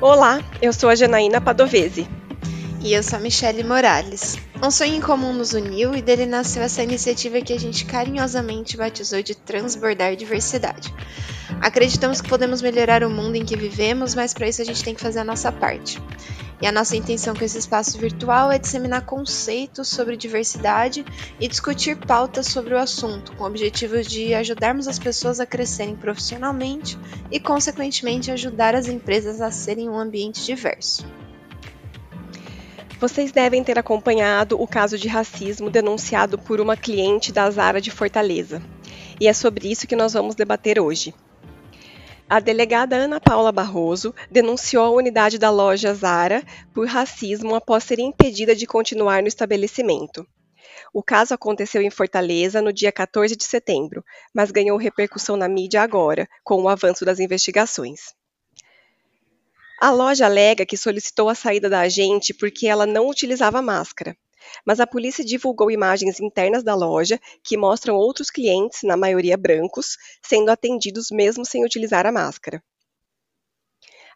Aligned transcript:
Olá, 0.00 0.40
eu 0.60 0.72
sou 0.72 0.90
a 0.90 0.94
Janaína 0.94 1.40
Padovese. 1.40 2.06
E 2.80 2.92
eu 2.92 3.02
sou 3.02 3.18
a 3.18 3.20
Michele 3.22 3.64
Morales. 3.64 4.36
Um 4.62 4.70
sonho 4.70 4.94
em 4.94 5.00
comum 5.00 5.32
nos 5.32 5.54
uniu 5.54 5.94
e 5.94 6.02
dele 6.02 6.26
nasceu 6.26 6.62
essa 6.62 6.82
iniciativa 6.82 7.40
que 7.40 7.52
a 7.52 7.58
gente 7.58 7.84
carinhosamente 7.84 8.76
batizou 8.76 9.22
de 9.22 9.34
Transbordar 9.34 10.14
Diversidade. 10.14 10.92
Acreditamos 11.60 12.20
que 12.20 12.28
podemos 12.28 12.60
melhorar 12.60 13.02
o 13.02 13.10
mundo 13.10 13.36
em 13.36 13.44
que 13.44 13.56
vivemos, 13.56 14.14
mas 14.14 14.34
para 14.34 14.48
isso 14.48 14.62
a 14.62 14.64
gente 14.64 14.84
tem 14.84 14.94
que 14.94 15.00
fazer 15.00 15.20
a 15.20 15.24
nossa 15.24 15.50
parte. 15.50 16.00
E 16.60 16.66
a 16.66 16.72
nossa 16.72 16.96
intenção 16.96 17.34
com 17.34 17.44
esse 17.44 17.56
espaço 17.56 17.96
virtual 17.98 18.50
é 18.50 18.58
disseminar 18.58 19.06
conceitos 19.06 19.88
sobre 19.88 20.16
diversidade 20.16 21.04
e 21.38 21.46
discutir 21.46 21.96
pautas 21.96 22.46
sobre 22.48 22.74
o 22.74 22.78
assunto, 22.78 23.34
com 23.36 23.44
o 23.44 23.46
objetivo 23.46 24.02
de 24.02 24.34
ajudarmos 24.34 24.88
as 24.88 24.98
pessoas 24.98 25.38
a 25.38 25.46
crescerem 25.46 25.94
profissionalmente 25.94 26.98
e, 27.30 27.38
consequentemente, 27.38 28.30
ajudar 28.30 28.74
as 28.74 28.88
empresas 28.88 29.40
a 29.40 29.50
serem 29.52 29.88
um 29.88 29.98
ambiente 29.98 30.44
diverso. 30.44 31.06
Vocês 33.00 33.30
devem 33.30 33.62
ter 33.62 33.78
acompanhado 33.78 34.60
o 34.60 34.66
caso 34.66 34.98
de 34.98 35.06
racismo 35.06 35.70
denunciado 35.70 36.36
por 36.36 36.60
uma 36.60 36.76
cliente 36.76 37.32
da 37.32 37.48
Zara 37.48 37.80
de 37.80 37.92
Fortaleza. 37.92 38.60
E 39.20 39.28
é 39.28 39.32
sobre 39.32 39.70
isso 39.70 39.86
que 39.86 39.94
nós 39.94 40.14
vamos 40.14 40.34
debater 40.34 40.80
hoje. 40.80 41.14
A 42.30 42.40
delegada 42.40 42.94
Ana 42.94 43.18
Paula 43.18 43.50
Barroso 43.50 44.14
denunciou 44.30 44.84
a 44.84 44.90
unidade 44.90 45.38
da 45.38 45.48
loja 45.48 45.94
Zara 45.94 46.44
por 46.74 46.86
racismo 46.86 47.54
após 47.54 47.84
ser 47.84 47.98
impedida 47.98 48.54
de 48.54 48.66
continuar 48.66 49.22
no 49.22 49.28
estabelecimento. 49.28 50.28
O 50.92 51.02
caso 51.02 51.32
aconteceu 51.32 51.80
em 51.80 51.88
Fortaleza 51.88 52.60
no 52.60 52.70
dia 52.70 52.92
14 52.92 53.34
de 53.34 53.44
setembro, 53.44 54.04
mas 54.34 54.50
ganhou 54.50 54.76
repercussão 54.76 55.38
na 55.38 55.48
mídia 55.48 55.80
agora, 55.80 56.28
com 56.44 56.62
o 56.62 56.68
avanço 56.68 57.02
das 57.02 57.18
investigações. 57.18 58.12
A 59.80 59.90
loja 59.90 60.26
alega 60.26 60.66
que 60.66 60.76
solicitou 60.76 61.30
a 61.30 61.34
saída 61.34 61.70
da 61.70 61.80
agente 61.80 62.34
porque 62.34 62.66
ela 62.66 62.84
não 62.84 63.08
utilizava 63.08 63.62
máscara. 63.62 64.14
Mas 64.64 64.80
a 64.80 64.86
polícia 64.86 65.24
divulgou 65.24 65.70
imagens 65.70 66.20
internas 66.20 66.62
da 66.62 66.74
loja 66.74 67.20
que 67.42 67.56
mostram 67.56 67.94
outros 67.94 68.30
clientes, 68.30 68.80
na 68.82 68.96
maioria 68.96 69.36
brancos, 69.36 69.96
sendo 70.24 70.50
atendidos 70.50 71.10
mesmo 71.10 71.44
sem 71.44 71.64
utilizar 71.64 72.06
a 72.06 72.12
máscara. 72.12 72.62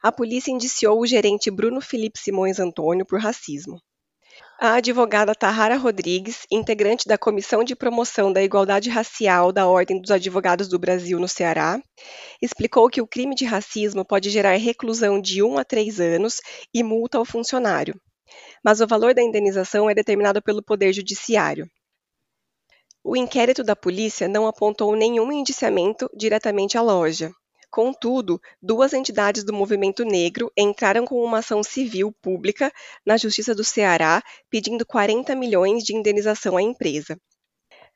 A 0.02 0.10
polícia 0.10 0.50
indiciou 0.50 1.00
o 1.00 1.06
gerente 1.06 1.50
Bruno 1.50 1.80
Felipe 1.80 2.18
Simões 2.18 2.58
Antônio 2.58 3.06
por 3.06 3.20
racismo. 3.20 3.80
A 4.60 4.74
advogada 4.74 5.34
Tahara 5.34 5.76
Rodrigues, 5.76 6.46
integrante 6.50 7.06
da 7.06 7.18
Comissão 7.18 7.64
de 7.64 7.74
Promoção 7.74 8.32
da 8.32 8.42
Igualdade 8.42 8.88
Racial 8.88 9.52
da 9.52 9.66
Ordem 9.66 10.00
dos 10.00 10.10
Advogados 10.10 10.68
do 10.68 10.78
Brasil 10.78 11.18
no 11.18 11.28
Ceará, 11.28 11.80
explicou 12.40 12.88
que 12.88 13.00
o 13.00 13.06
crime 13.06 13.34
de 13.34 13.44
racismo 13.44 14.04
pode 14.04 14.30
gerar 14.30 14.56
reclusão 14.56 15.20
de 15.20 15.42
1 15.42 15.58
a 15.58 15.64
3 15.64 16.00
anos 16.00 16.40
e 16.72 16.82
multa 16.82 17.18
ao 17.18 17.24
funcionário. 17.24 18.00
Mas 18.62 18.80
o 18.80 18.86
valor 18.86 19.14
da 19.14 19.22
indenização 19.22 19.90
é 19.90 19.94
determinado 19.94 20.40
pelo 20.40 20.62
Poder 20.62 20.92
Judiciário. 20.92 21.68
O 23.04 23.16
inquérito 23.16 23.64
da 23.64 23.74
polícia 23.74 24.28
não 24.28 24.46
apontou 24.46 24.94
nenhum 24.94 25.32
indiciamento 25.32 26.08
diretamente 26.14 26.78
à 26.78 26.82
loja. 26.82 27.32
Contudo, 27.68 28.40
duas 28.60 28.92
entidades 28.92 29.42
do 29.42 29.52
movimento 29.52 30.04
negro 30.04 30.52
entraram 30.56 31.04
com 31.04 31.16
uma 31.24 31.38
ação 31.38 31.62
civil 31.62 32.12
pública 32.22 32.70
na 33.04 33.16
Justiça 33.16 33.54
do 33.54 33.64
Ceará 33.64 34.22
pedindo 34.50 34.86
40 34.86 35.34
milhões 35.34 35.82
de 35.82 35.96
indenização 35.96 36.56
à 36.56 36.62
empresa. 36.62 37.18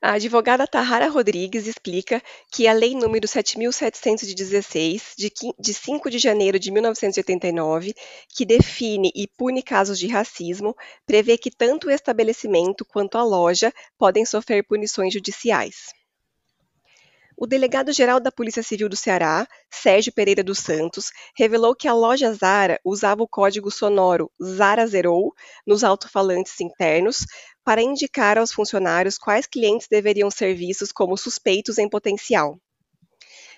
A 0.00 0.12
advogada 0.12 0.66
Tahara 0.66 1.08
Rodrigues 1.08 1.66
explica 1.66 2.22
que 2.50 2.66
a 2.66 2.72
Lei 2.72 2.94
nº 2.94 3.20
7.716, 3.26 5.14
de 5.58 5.74
5 5.74 6.10
de 6.10 6.18
janeiro 6.18 6.58
de 6.58 6.70
1989, 6.70 7.94
que 8.28 8.46
define 8.46 9.10
e 9.14 9.26
pune 9.26 9.62
casos 9.62 9.98
de 9.98 10.06
racismo, 10.06 10.74
prevê 11.04 11.36
que 11.36 11.50
tanto 11.50 11.88
o 11.88 11.90
estabelecimento 11.90 12.84
quanto 12.84 13.18
a 13.18 13.24
loja 13.24 13.72
podem 13.98 14.24
sofrer 14.24 14.62
punições 14.66 15.12
judiciais. 15.12 15.92
O 17.38 17.47
delegado-geral 17.47 18.19
da 18.19 18.32
Polícia 18.32 18.62
Civil 18.62 18.88
do 18.88 18.97
Ceará, 18.97 19.47
Sérgio 19.70 20.10
Pereira 20.10 20.42
dos 20.42 20.58
Santos, 20.58 21.10
revelou 21.36 21.74
que 21.74 21.86
a 21.86 21.92
loja 21.92 22.32
Zara 22.32 22.80
usava 22.82 23.22
o 23.22 23.28
código 23.28 23.70
sonoro 23.70 24.32
Zara 24.42 24.86
Zerou 24.86 25.34
nos 25.66 25.84
alto-falantes 25.84 26.58
internos 26.62 27.26
para 27.62 27.82
indicar 27.82 28.38
aos 28.38 28.52
funcionários 28.52 29.19
quais 29.19 29.47
clientes 29.47 29.86
deveriam 29.86 30.30
ser 30.30 30.54
vistos 30.54 30.91
como 30.91 31.14
suspeitos 31.14 31.76
em 31.76 31.91
potencial. 31.91 32.58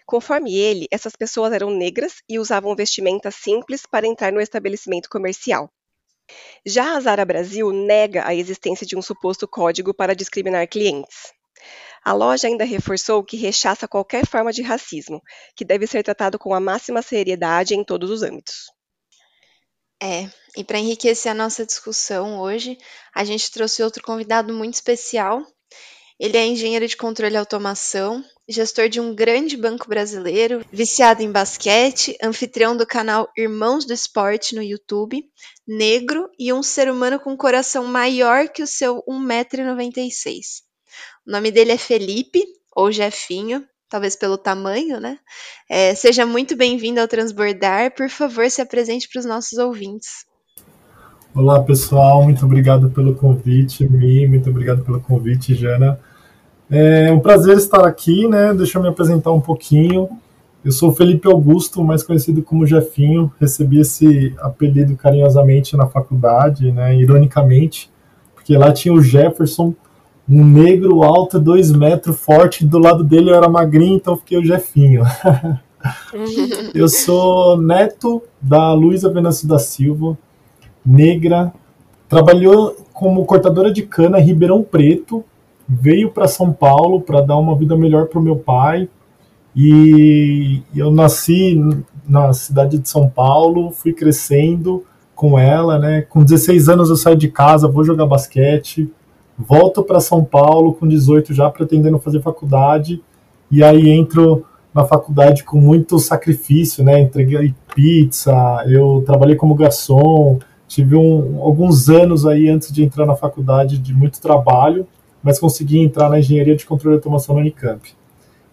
Conforme 0.04 0.56
ele, 0.56 0.88
essas 0.90 1.14
pessoas 1.14 1.52
eram 1.52 1.70
negras 1.70 2.14
e 2.28 2.40
usavam 2.40 2.74
vestimentas 2.74 3.36
simples 3.36 3.86
para 3.86 4.08
entrar 4.08 4.32
no 4.32 4.40
estabelecimento 4.40 5.08
comercial. 5.08 5.70
Já 6.66 6.96
a 6.96 7.00
Zara 7.00 7.24
Brasil 7.24 7.70
nega 7.70 8.26
a 8.26 8.34
existência 8.34 8.84
de 8.84 8.96
um 8.96 9.02
suposto 9.02 9.46
código 9.46 9.94
para 9.94 10.16
discriminar 10.16 10.66
clientes. 10.66 11.37
A 12.04 12.12
loja 12.12 12.48
ainda 12.48 12.64
reforçou 12.64 13.22
que 13.22 13.36
rechaça 13.36 13.88
qualquer 13.88 14.26
forma 14.26 14.52
de 14.52 14.62
racismo, 14.62 15.22
que 15.54 15.64
deve 15.64 15.86
ser 15.86 16.02
tratado 16.02 16.38
com 16.38 16.54
a 16.54 16.60
máxima 16.60 17.02
seriedade 17.02 17.74
em 17.74 17.84
todos 17.84 18.10
os 18.10 18.22
âmbitos. 18.22 18.70
É, 20.00 20.30
e 20.56 20.62
para 20.62 20.78
enriquecer 20.78 21.30
a 21.30 21.34
nossa 21.34 21.66
discussão 21.66 22.38
hoje, 22.38 22.78
a 23.14 23.24
gente 23.24 23.50
trouxe 23.50 23.82
outro 23.82 24.02
convidado 24.02 24.54
muito 24.54 24.74
especial. 24.74 25.44
Ele 26.20 26.36
é 26.36 26.46
engenheiro 26.46 26.86
de 26.86 26.96
controle 26.96 27.34
e 27.34 27.36
automação, 27.36 28.24
gestor 28.48 28.88
de 28.88 29.00
um 29.00 29.14
grande 29.14 29.56
banco 29.56 29.88
brasileiro, 29.88 30.64
viciado 30.72 31.22
em 31.22 31.30
basquete, 31.30 32.16
anfitrião 32.22 32.76
do 32.76 32.86
canal 32.86 33.28
Irmãos 33.36 33.84
do 33.84 33.92
Esporte 33.92 34.54
no 34.54 34.62
YouTube, 34.62 35.22
negro 35.66 36.30
e 36.38 36.52
um 36.52 36.62
ser 36.62 36.90
humano 36.90 37.20
com 37.20 37.32
um 37.32 37.36
coração 37.36 37.84
maior 37.84 38.48
que 38.48 38.62
o 38.62 38.66
seu 38.66 39.02
1,96m. 39.08 40.67
O 41.28 41.30
nome 41.30 41.50
dele 41.50 41.72
é 41.72 41.76
Felipe, 41.76 42.42
ou 42.74 42.90
Jefinho, 42.90 43.62
talvez 43.90 44.16
pelo 44.16 44.38
tamanho, 44.38 44.98
né? 44.98 45.18
É, 45.68 45.94
seja 45.94 46.24
muito 46.24 46.56
bem-vindo 46.56 47.02
ao 47.02 47.06
Transbordar. 47.06 47.94
Por 47.94 48.08
favor, 48.08 48.48
se 48.48 48.62
apresente 48.62 49.06
para 49.12 49.20
os 49.20 49.26
nossos 49.26 49.58
ouvintes. 49.58 50.24
Olá, 51.34 51.62
pessoal. 51.62 52.22
Muito 52.22 52.42
obrigado 52.46 52.88
pelo 52.88 53.14
convite, 53.14 53.86
Mi. 53.86 54.26
Muito 54.26 54.48
obrigado 54.48 54.82
pelo 54.82 55.02
convite, 55.02 55.54
Jana. 55.54 56.00
É 56.70 57.12
um 57.12 57.20
prazer 57.20 57.58
estar 57.58 57.86
aqui, 57.86 58.26
né? 58.26 58.54
Deixa 58.54 58.78
eu 58.78 58.82
me 58.82 58.88
apresentar 58.88 59.30
um 59.30 59.40
pouquinho. 59.42 60.08
Eu 60.64 60.72
sou 60.72 60.94
Felipe 60.94 61.28
Augusto, 61.28 61.84
mais 61.84 62.02
conhecido 62.02 62.42
como 62.42 62.66
Jefinho. 62.66 63.30
Recebi 63.38 63.80
esse 63.80 64.34
apelido 64.38 64.96
carinhosamente 64.96 65.76
na 65.76 65.86
faculdade, 65.86 66.72
né? 66.72 66.96
Ironicamente, 66.96 67.90
porque 68.34 68.56
lá 68.56 68.72
tinha 68.72 68.94
o 68.94 69.02
Jefferson, 69.02 69.74
um 70.28 70.44
negro 70.44 71.02
alto, 71.02 71.40
dois 71.40 71.72
metros, 71.72 72.20
forte, 72.20 72.66
do 72.66 72.78
lado 72.78 73.02
dele 73.02 73.30
eu 73.30 73.34
era 73.34 73.48
magrinho, 73.48 73.96
então 73.96 74.16
fiquei 74.16 74.36
o 74.38 74.44
Jefinho. 74.44 75.02
eu 76.74 76.88
sou 76.88 77.56
neto 77.56 78.22
da 78.40 78.72
Luísa 78.74 79.10
Venâncio 79.10 79.48
da 79.48 79.58
Silva, 79.58 80.18
negra, 80.84 81.52
trabalhou 82.08 82.76
como 82.92 83.24
cortadora 83.24 83.72
de 83.72 83.82
cana 83.82 84.20
em 84.20 84.24
Ribeirão 84.24 84.62
Preto, 84.62 85.24
veio 85.66 86.10
para 86.10 86.28
São 86.28 86.52
Paulo 86.52 87.00
para 87.00 87.20
dar 87.20 87.38
uma 87.38 87.56
vida 87.56 87.76
melhor 87.76 88.06
para 88.06 88.18
o 88.18 88.22
meu 88.22 88.36
pai, 88.36 88.88
e 89.56 90.62
eu 90.76 90.90
nasci 90.90 91.58
na 92.06 92.32
cidade 92.32 92.78
de 92.78 92.88
São 92.88 93.08
Paulo, 93.08 93.70
fui 93.70 93.92
crescendo 93.92 94.84
com 95.14 95.38
ela, 95.38 95.78
né? 95.78 96.02
Com 96.02 96.22
16 96.22 96.68
anos 96.68 96.90
eu 96.90 96.96
saio 96.96 97.16
de 97.16 97.28
casa, 97.28 97.66
vou 97.66 97.82
jogar 97.82 98.06
basquete, 98.06 98.90
volto 99.38 99.82
para 99.82 100.00
São 100.00 100.24
Paulo 100.24 100.74
com 100.74 100.88
18 100.88 101.32
já 101.32 101.48
pretendendo 101.48 101.98
fazer 101.98 102.20
faculdade 102.20 103.02
e 103.50 103.62
aí 103.62 103.88
entro 103.88 104.44
na 104.74 104.84
faculdade 104.84 105.44
com 105.44 105.58
muito 105.58 105.98
sacrifício, 105.98 106.84
né? 106.84 107.00
Entreguei 107.00 107.54
pizza, 107.74 108.32
eu 108.66 109.02
trabalhei 109.06 109.36
como 109.36 109.54
garçom, 109.54 110.38
tive 110.66 110.94
um, 110.96 111.40
alguns 111.42 111.88
anos 111.88 112.26
aí 112.26 112.48
antes 112.48 112.70
de 112.70 112.84
entrar 112.84 113.06
na 113.06 113.16
faculdade 113.16 113.78
de 113.78 113.94
muito 113.94 114.20
trabalho, 114.20 114.86
mas 115.22 115.38
consegui 115.38 115.78
entrar 115.78 116.10
na 116.10 116.18
engenharia 116.18 116.54
de 116.54 116.66
controle 116.66 116.96
de 116.96 117.00
automação 117.00 117.34
na 117.34 117.40
Unicamp. 117.40 117.80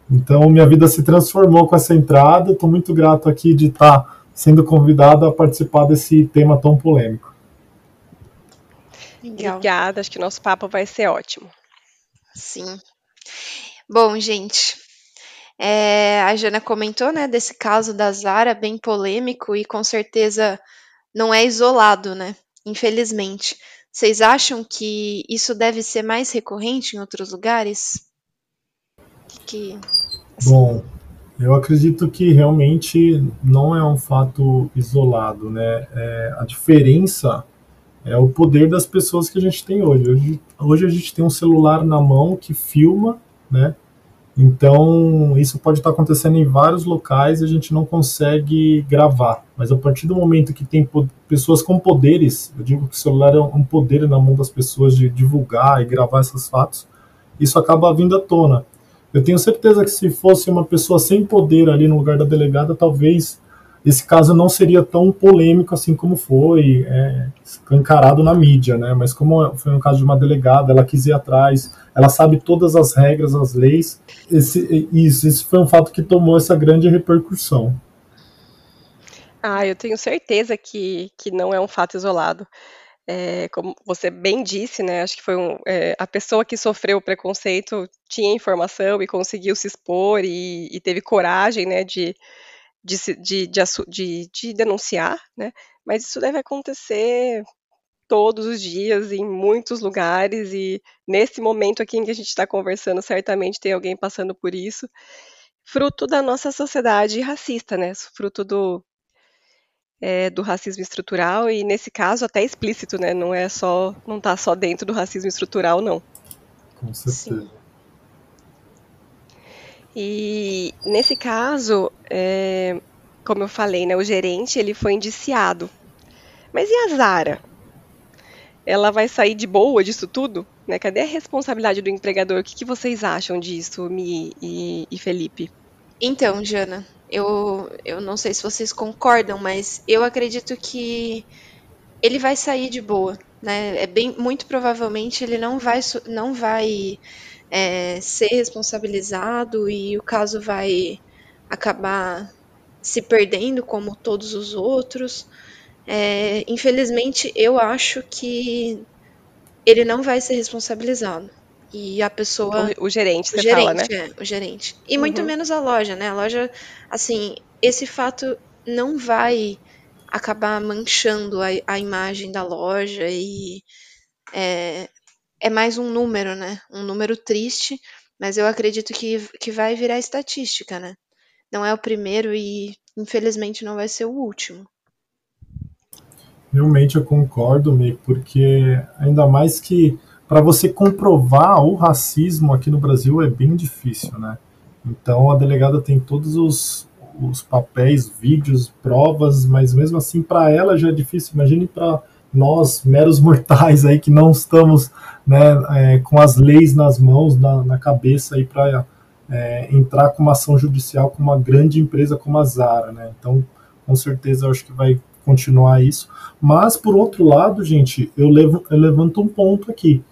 Então 0.10 0.50
minha 0.50 0.68
vida 0.68 0.88
se 0.88 1.04
transformou 1.04 1.68
com 1.68 1.76
essa 1.76 1.94
entrada. 1.94 2.54
Estou 2.54 2.70
muito 2.70 2.94
grato 2.94 3.28
aqui 3.28 3.54
de 3.54 3.68
estar 3.68 4.24
sendo 4.34 4.64
convidado 4.64 5.26
a 5.26 5.32
participar 5.32 5.86
desse 5.86 6.26
tema 6.26 6.58
tão 6.58 6.78
polêmico. 6.78 7.35
Legal. 9.30 9.57
Obrigada, 9.57 10.01
acho 10.01 10.12
que 10.12 10.19
nosso 10.19 10.42
papo 10.42 10.68
vai 10.68 10.86
ser 10.86 11.07
ótimo. 11.07 11.50
Sim. 12.36 12.80
Bom, 13.89 14.19
gente, 14.19 14.77
É, 15.57 16.22
a 16.24 16.36
Jana 16.36 16.60
comentou, 16.60 17.13
né, 17.13 17.27
desse 17.27 17.54
caso 17.54 17.94
da 17.94 18.12
Zara, 18.12 18.54
bem 18.54 18.77
polêmico 18.77 19.56
e 19.56 19.63
com 19.63 19.83
certeza 19.83 20.60
não 21.13 21.33
é 21.33 21.45
isolado, 21.45 22.13
né? 22.13 22.36
Infelizmente. 22.66 23.56
Vocês 23.92 24.19
acham 24.19 24.63
que 24.63 25.24
isso 25.30 25.56
deve 25.56 25.81
ser 25.81 26.01
mais 26.04 26.31
recorrente 26.33 26.95
em 26.95 27.00
outros 27.00 27.31
lugares? 27.31 28.01
Que, 29.45 29.80
assim... 30.38 30.51
Bom, 30.51 30.83
eu 31.39 31.54
acredito 31.54 32.12
que 32.12 32.33
realmente 32.33 33.24
não 33.42 33.74
é 33.74 33.81
um 33.81 33.98
fato 33.98 34.69
isolado, 34.75 35.50
né? 35.50 35.88
É, 35.95 36.36
a 36.38 36.44
diferença 36.44 37.45
é 38.06 38.16
o 38.16 38.30
poder 38.30 38.69
das 38.69 38.86
pessoas 38.86 39.30
que 39.30 39.40
a 39.40 39.42
gente 39.42 39.66
tem 39.66 39.84
hoje. 39.84 40.10
hoje. 40.10 40.42
Hoje 40.60 40.86
a 40.86 40.90
gente 40.90 41.13
tem 41.13 41.25
um 41.25 41.30
celular 41.30 41.84
na 41.84 42.00
mão 42.00 42.38
que 42.38 42.54
filma, 42.54 43.18
né? 43.50 43.75
Então, 44.38 45.38
isso 45.38 45.57
pode 45.57 45.80
estar 45.80 45.92
acontecendo 45.92 46.38
em 46.38 46.46
vários 46.46 46.84
locais 46.84 47.42
e 47.42 47.46
a 47.46 47.48
gente 47.48 47.74
não 47.74 47.86
consegue 47.86 48.81
gravar. 48.81 49.46
Mas 49.56 49.72
a 49.72 49.78
partir 49.78 50.07
do 50.07 50.16
momento 50.16 50.54
que 50.54 50.66
tem 50.66 50.88
pessoas 51.28 51.63
com 51.63 51.80
poderes, 51.80 52.54
eu 52.57 52.63
digo 52.63 52.88
que 52.88 52.96
o 52.96 53.00
celular 53.00 53.34
é 53.34 53.40
um 53.40 53.63
poder 53.63 54.08
na 54.08 54.19
mão 54.19 54.36
das 54.36 54.50
pessoas 54.50 54.96
de 54.96 55.10
divulgar 55.10 55.81
e 55.81 55.86
gravar 55.86 56.19
esses 56.19 56.50
fatos, 56.50 56.86
isso 57.40 57.58
acaba 57.58 57.94
vindo 57.94 58.16
à 58.16 58.19
tona. 58.19 58.66
Eu 59.13 59.24
tenho 59.24 59.40
certeza 59.40 59.84
que 59.86 59.92
se 59.92 60.10
fosse 60.10 60.50
uma 60.50 60.66
pessoa 60.66 61.00
sem 61.00 61.25
poder 61.25 61.69
ali 61.69 61.88
no 61.88 61.96
lugar 61.96 62.18
da 62.18 62.25
delegada, 62.25 62.75
talvez 62.75 63.40
esse 63.86 64.04
caso 64.06 64.34
não 64.34 64.50
seria 64.50 64.82
tão 64.82 65.12
polêmico 65.12 65.76
assim 65.76 65.96
como 65.96 66.16
foi 66.16 66.86
é, 66.90 67.28
escancarado 67.44 68.24
na 68.24 68.34
mídia, 68.34 68.78
né? 68.78 68.96
Mas 68.96 69.14
como 69.14 69.56
foi 69.56 69.74
um 69.74 69.80
caso 69.80 70.00
de 70.00 70.04
uma 70.04 70.18
delegada, 70.18 70.72
ela 70.72 70.84
quis 70.84 71.06
ir 71.06 71.14
atrás, 71.14 71.72
ela 71.96 72.10
sabe 72.10 72.40
todas 72.40 72.76
as 72.76 72.96
regras, 72.96 73.36
as 73.36 73.54
leis. 73.54 74.02
Esse, 74.32 74.90
isso, 74.92 75.28
isso 75.28 75.48
foi 75.48 75.60
um 75.60 75.68
fato 75.68 75.92
que 75.92 76.02
tomou 76.02 76.36
essa 76.36 76.56
grande 76.56 76.90
repercussão. 76.90 77.80
Ah, 79.42 79.66
eu 79.68 79.76
tenho 79.76 79.96
certeza 79.96 80.58
que, 80.58 81.12
que 81.16 81.30
não 81.30 81.54
é 81.54 81.62
um 81.62 81.68
fato 81.68 81.96
isolado. 81.96 82.48
É, 83.08 83.48
como 83.50 83.76
você 83.86 84.10
bem 84.10 84.44
disse, 84.44 84.82
né? 84.82 85.04
Acho 85.04 85.18
que 85.18 85.22
foi 85.22 85.36
um, 85.36 85.60
é, 85.68 85.96
a 86.00 86.08
pessoa 86.08 86.44
que 86.44 86.58
sofreu 86.58 86.98
o 86.98 87.02
preconceito 87.02 87.88
tinha 88.10 88.34
informação 88.34 89.00
e 89.00 89.06
conseguiu 89.06 89.56
se 89.56 89.68
expor 89.68 90.22
e, 90.24 90.68
e 90.72 90.80
teve 90.80 91.02
coragem, 91.02 91.68
né, 91.68 91.84
de, 91.84 92.16
de, 92.86 92.98
de, 93.16 93.48
de, 93.48 94.30
de, 94.32 94.54
denunciar, 94.54 95.20
né? 95.36 95.52
Mas 95.84 96.04
isso 96.04 96.20
deve 96.20 96.38
acontecer 96.38 97.44
todos 98.08 98.46
os 98.46 98.62
dias, 98.62 99.12
em 99.12 99.26
muitos 99.26 99.82
lugares, 99.82 100.54
e 100.54 100.80
nesse 101.08 101.42
momento 101.42 101.82
aqui 101.82 101.98
em 101.98 102.06
que 102.06 102.12
a 102.12 102.16
gente 102.16 102.28
está 102.28 102.46
conversando, 102.46 103.02
certamente 103.02 103.60
tem 103.60 103.74
alguém 103.74 103.98
passando 103.98 104.36
por 104.36 104.54
isso, 104.54 104.88
fruto 105.64 106.06
da 106.06 106.22
nossa 106.22 106.52
sociedade 106.52 107.20
racista, 107.22 107.76
né? 107.76 107.92
Fruto 107.96 108.44
do, 108.44 108.86
é, 110.00 110.30
do 110.30 110.44
racismo 110.44 110.84
estrutural, 110.84 111.50
e 111.50 111.64
nesse 111.64 111.90
caso 111.90 112.24
até 112.24 112.44
explícito, 112.44 113.00
né? 113.00 113.16
Não 113.16 113.34
é 113.34 113.50
só, 113.50 113.96
não 114.06 114.20
está 114.20 114.38
só 114.38 114.54
dentro 114.54 114.86
do 114.86 114.94
racismo 114.94 115.28
estrutural, 115.28 115.82
não. 115.82 116.04
Com 116.80 116.94
certeza. 116.94 117.42
Sim. 117.42 117.64
E 119.95 120.74
nesse 120.86 121.15
caso, 121.15 121.92
é, 122.09 122.80
como 123.24 123.44
eu 123.44 123.47
falei, 123.47 123.86
né, 123.86 123.95
o 123.95 124.03
gerente 124.03 124.59
ele 124.59 124.74
foi 124.74 124.94
indiciado. 124.94 125.69
Mas 126.51 126.69
e 126.69 126.74
a 126.74 126.95
Zara? 126.95 127.42
Ela 128.65 128.92
vai 128.92 129.07
sair 129.07 129.36
de 129.36 129.47
boa 129.47 129.83
disso 129.83 130.07
tudo? 130.07 130.45
Né? 130.68 130.80
Cadê 130.80 131.01
a 131.01 131.06
responsabilidade 131.06 131.81
do 131.81 131.89
empregador? 131.89 132.39
O 132.39 132.44
que, 132.44 132.56
que 132.56 132.65
vocês 132.65 133.03
acham 133.03 133.39
disso, 133.39 133.89
Mi 133.89 134.33
e, 134.42 134.88
e 134.89 134.97
Felipe? 134.97 135.51
Então, 136.01 136.44
Jana, 136.44 136.86
eu, 137.09 137.71
eu 137.86 138.01
não 138.01 138.18
sei 138.18 138.33
se 138.33 138.44
vocês 138.44 138.74
concordam, 138.74 139.38
mas 139.38 139.83
eu 139.88 140.03
acredito 140.03 140.57
que 140.57 141.25
ele 142.01 142.19
vai 142.19 142.36
sair 142.36 142.69
de 142.69 142.81
boa, 142.81 143.18
né? 143.41 143.81
É 143.81 143.88
bem, 143.88 144.13
muito 144.18 144.45
provavelmente 144.45 145.24
ele 145.24 145.38
não 145.38 145.57
vai, 145.57 145.80
não 146.07 146.33
vai 146.33 147.00
é, 147.50 148.00
ser 148.01 148.27
responsabilizado 148.27 149.69
e 149.69 149.97
o 149.97 150.03
caso 150.03 150.42
vai 150.42 151.00
acabar 151.50 152.31
se 152.81 153.01
perdendo 153.01 153.63
como 153.63 153.95
todos 153.95 154.33
os 154.33 154.53
outros. 154.53 155.27
É, 155.88 156.44
infelizmente, 156.47 157.31
eu 157.36 157.59
acho 157.59 158.03
que 158.09 158.80
ele 159.65 159.83
não 159.83 160.01
vai 160.01 160.21
ser 160.21 160.36
responsabilizado. 160.36 161.30
E 161.74 162.01
a 162.01 162.09
pessoa. 162.09 162.71
O, 162.77 162.86
o 162.86 162.89
gerente, 162.89 163.31
você 163.31 163.39
o 163.39 163.42
gerente, 163.42 163.65
fala, 163.65 163.74
né? 163.74 163.86
É, 163.89 164.21
o 164.21 164.24
gerente. 164.24 164.75
E 164.88 164.95
uhum. 164.95 165.01
muito 165.01 165.24
menos 165.24 165.51
a 165.51 165.59
loja, 165.59 165.95
né? 165.95 166.09
A 166.09 166.13
loja, 166.13 166.50
assim, 166.89 167.36
esse 167.62 167.86
fato 167.86 168.38
não 168.65 168.98
vai 168.98 169.59
acabar 170.07 170.62
manchando 170.62 171.41
a, 171.41 171.48
a 171.68 171.80
imagem 171.80 172.31
da 172.31 172.44
loja 172.44 173.07
e 173.09 173.62
é, 174.31 174.88
é 175.42 175.50
mais 175.50 175.78
um 175.78 175.90
número, 175.90 176.36
né? 176.36 176.60
Um 176.72 176.84
número 176.84 177.16
triste, 177.16 177.80
mas 178.20 178.38
eu 178.38 178.48
acredito 178.48 178.94
que, 178.94 179.20
que 179.40 179.52
vai 179.52 179.76
virar 179.76 180.00
estatística, 180.00 180.80
né? 180.80 180.96
Não 181.52 181.66
é 181.66 181.74
o 181.74 181.78
primeiro 181.78 182.34
e 182.34 182.76
infelizmente 182.98 183.64
não 183.66 183.76
vai 183.76 183.88
ser 183.88 184.06
o 184.06 184.12
último. 184.12 184.66
Realmente 186.52 186.96
eu 186.96 187.04
concordo, 187.04 187.74
Mi, 187.74 188.00
porque 188.06 188.82
ainda 188.98 189.28
mais 189.28 189.60
que 189.60 190.00
para 190.28 190.42
você 190.42 190.70
comprovar 190.70 191.64
o 191.64 191.76
racismo 191.76 192.54
aqui 192.54 192.72
no 192.72 192.80
Brasil 192.80 193.22
é 193.22 193.30
bem 193.30 193.56
difícil, 193.56 194.18
né? 194.18 194.38
Então 194.86 195.30
a 195.30 195.36
delegada 195.36 195.82
tem 195.82 196.00
todos 196.00 196.36
os, 196.36 196.88
os 197.22 197.42
papéis, 197.42 198.08
vídeos, 198.08 198.74
provas, 198.82 199.46
mas 199.46 199.74
mesmo 199.74 199.98
assim 199.98 200.22
para 200.22 200.50
ela 200.50 200.78
já 200.78 200.90
é 200.90 200.92
difícil. 200.92 201.34
Imagine 201.36 201.68
para 201.68 202.02
nós, 202.38 202.84
meros 202.84 203.20
mortais 203.20 203.86
aí 203.86 204.00
que 204.00 204.12
não 204.12 204.32
estamos 204.32 204.92
né, 205.26 205.64
é, 205.72 206.00
com 206.00 206.20
as 206.20 206.38
leis 206.38 206.76
nas 206.76 207.00
mãos, 207.00 207.38
na, 207.38 207.64
na 207.64 207.78
cabeça 207.78 208.36
aí 208.36 208.46
para 208.46 208.86
é, 209.30 209.68
entrar 209.76 210.10
com 210.12 210.24
uma 210.24 210.34
ação 210.34 210.58
judicial 210.58 211.10
com 211.10 211.22
uma 211.22 211.38
grande 211.38 211.80
empresa 211.80 212.16
como 212.16 212.38
a 212.38 212.44
Zara, 212.44 212.92
né? 212.92 213.12
Então, 213.20 213.44
com 213.86 213.96
certeza, 213.96 214.46
eu 214.46 214.52
acho 214.52 214.66
que 214.66 214.72
vai 214.72 215.00
continuar 215.24 215.84
isso. 215.84 216.08
Mas, 216.40 216.78
por 216.78 216.96
outro 216.96 217.24
lado, 217.26 217.64
gente, 217.64 218.12
eu, 218.16 218.30
levo, 218.30 218.64
eu 218.70 218.78
levanto 218.78 219.22
um 219.22 219.28
ponto 219.28 219.72
aqui. 219.72 220.04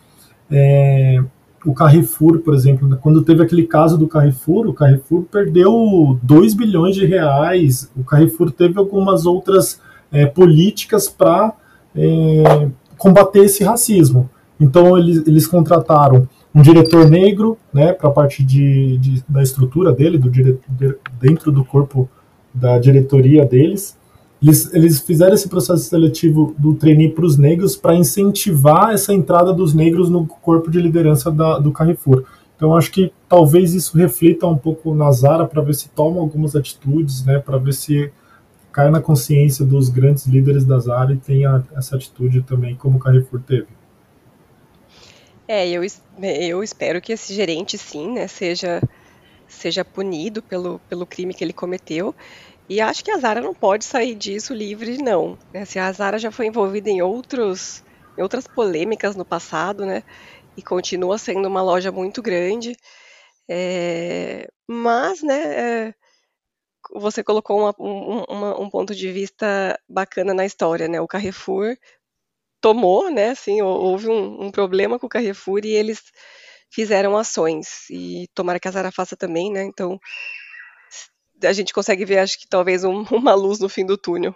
É, 0.50 1.24
o 1.66 1.74
Carrefour, 1.74 2.40
por 2.40 2.54
exemplo, 2.54 2.98
quando 2.98 3.24
teve 3.24 3.42
aquele 3.44 3.66
caso 3.66 3.98
do 3.98 4.08
Carrefour, 4.08 4.68
o 4.68 4.74
Carrefour 4.74 5.24
perdeu 5.24 6.20
2 6.22 6.54
bilhões 6.54 6.96
de 6.96 7.06
reais. 7.06 7.90
O 7.96 8.04
Carrefour 8.04 8.52
teve 8.52 8.78
algumas 8.78 9.25
outras 9.25 9.80
é, 10.12 10.25
políticas 10.25 11.08
para 11.08 11.54
é, 11.95 12.69
combater 12.97 13.45
esse 13.45 13.63
racismo. 13.63 14.29
Então 14.59 14.97
eles, 14.97 15.25
eles 15.27 15.47
contrataram 15.47 16.27
um 16.53 16.62
diretor 16.62 17.09
negro, 17.09 17.57
né, 17.73 17.93
para 17.93 18.09
a 18.09 18.12
parte 18.12 18.43
de, 18.43 18.97
de, 18.97 19.23
da 19.27 19.41
estrutura 19.41 19.91
dele, 19.91 20.17
do 20.17 20.29
dire, 20.29 20.59
de, 20.69 20.95
dentro 21.19 21.51
do 21.51 21.65
corpo 21.65 22.07
da 22.53 22.77
diretoria 22.77 23.45
deles. 23.45 23.97
Eles, 24.41 24.73
eles 24.73 25.00
fizeram 25.00 25.33
esse 25.33 25.47
processo 25.47 25.83
seletivo 25.85 26.53
do 26.57 26.75
trainee 26.75 27.09
para 27.09 27.25
os 27.25 27.38
negros 27.38 27.75
para 27.75 27.95
incentivar 27.95 28.93
essa 28.93 29.13
entrada 29.13 29.53
dos 29.53 29.73
negros 29.73 30.09
no 30.09 30.27
corpo 30.27 30.69
de 30.69 30.79
liderança 30.79 31.31
da, 31.31 31.57
do 31.57 31.71
Carrefour. 31.71 32.23
Então 32.55 32.75
acho 32.75 32.91
que 32.91 33.12
talvez 33.27 33.73
isso 33.73 33.97
reflita 33.97 34.45
um 34.45 34.57
pouco 34.57 34.93
na 34.93 35.12
Zara 35.12 35.45
para 35.45 35.62
ver 35.62 35.73
se 35.73 35.89
toma 35.89 36.19
algumas 36.19 36.55
atitudes, 36.55 37.25
né, 37.25 37.39
para 37.39 37.57
ver 37.57 37.73
se 37.73 38.12
cai 38.74 38.89
na 38.89 39.00
consciência 39.00 39.63
dos 39.63 39.88
grandes 39.88 40.25
líderes 40.25 40.65
da 40.65 40.80
Zara 40.80 41.13
e 41.13 41.18
tenha 41.18 41.63
essa 41.75 41.96
atitude 41.96 42.42
também 42.42 42.75
como 42.75 42.98
o 42.98 43.00
Carrefour 43.00 43.39
teve. 43.39 43.68
É, 45.48 45.70
eu, 45.70 45.84
eu 46.22 46.63
espero 46.63 47.00
que 47.00 47.13
esse 47.13 47.34
gerente, 47.36 47.77
sim, 47.77 48.12
né, 48.12 48.27
seja, 48.27 48.82
seja 49.48 49.86
punido 49.86 50.42
pelo, 50.42 50.80
pelo 50.89 51.06
crime 51.06 51.34
que 51.34 51.44
ele 51.44 51.53
cometeu. 51.53 52.15
E 52.68 52.82
acho 52.82 53.03
que 53.03 53.12
a 53.12 53.18
Zara 53.18 53.42
não 53.42 53.53
pode 53.53 53.86
sair 53.86 54.15
disso 54.15 54.53
livre, 54.53 54.98
não. 54.98 55.38
Né? 55.53 55.65
Se 55.65 55.77
a 55.77 55.92
Zara 55.92 56.18
já 56.18 56.32
foi 56.32 56.48
envolvida 56.48 56.89
em, 56.89 57.01
outros, 57.01 57.84
em 58.18 58.22
outras 58.24 58.48
polêmicas 58.48 59.15
no 59.15 59.25
passado, 59.25 59.86
né? 59.86 60.01
E 60.56 60.62
continua 60.62 61.18
sendo 61.18 61.48
uma 61.48 61.62
loja 61.62 61.92
muito 61.92 62.22
grande. 62.22 62.75
É, 63.48 64.50
mas, 64.68 65.22
né, 65.22 65.42
é, 65.44 65.94
você 66.95 67.23
colocou 67.23 67.59
uma, 67.59 67.75
um, 67.79 68.23
uma, 68.29 68.62
um 68.62 68.69
ponto 68.69 68.93
de 68.93 69.12
vista 69.12 69.79
bacana 69.88 70.33
na 70.33 70.45
história, 70.45 70.88
né? 70.88 71.01
O 71.01 71.07
Carrefour 71.07 71.77
tomou, 72.62 73.09
né? 73.09 73.31
Assim, 73.31 73.62
houve 73.62 74.07
um, 74.07 74.45
um, 74.45 74.51
problema 74.51 75.00
com 75.00 75.07
o 75.07 75.09
Carrefour 75.09 75.62
e 75.65 75.71
eles 75.71 76.01
fizeram 76.69 77.17
ações. 77.17 77.89
E 77.89 78.27
tomara 78.33 78.59
que 78.59 78.67
a 78.67 78.71
Zara 78.71 78.91
faça 78.91 79.17
também, 79.17 79.51
né? 79.51 79.63
Então 79.63 80.00
a 81.43 81.51
gente 81.51 81.73
consegue 81.73 82.05
ver, 82.05 82.19
acho 82.19 82.39
que 82.39 82.47
talvez 82.47 82.83
um, 82.83 83.03
uma 83.12 83.33
luz 83.33 83.59
no 83.59 83.69
fim 83.69 83.85
do 83.85 83.97
túnel. 83.97 84.35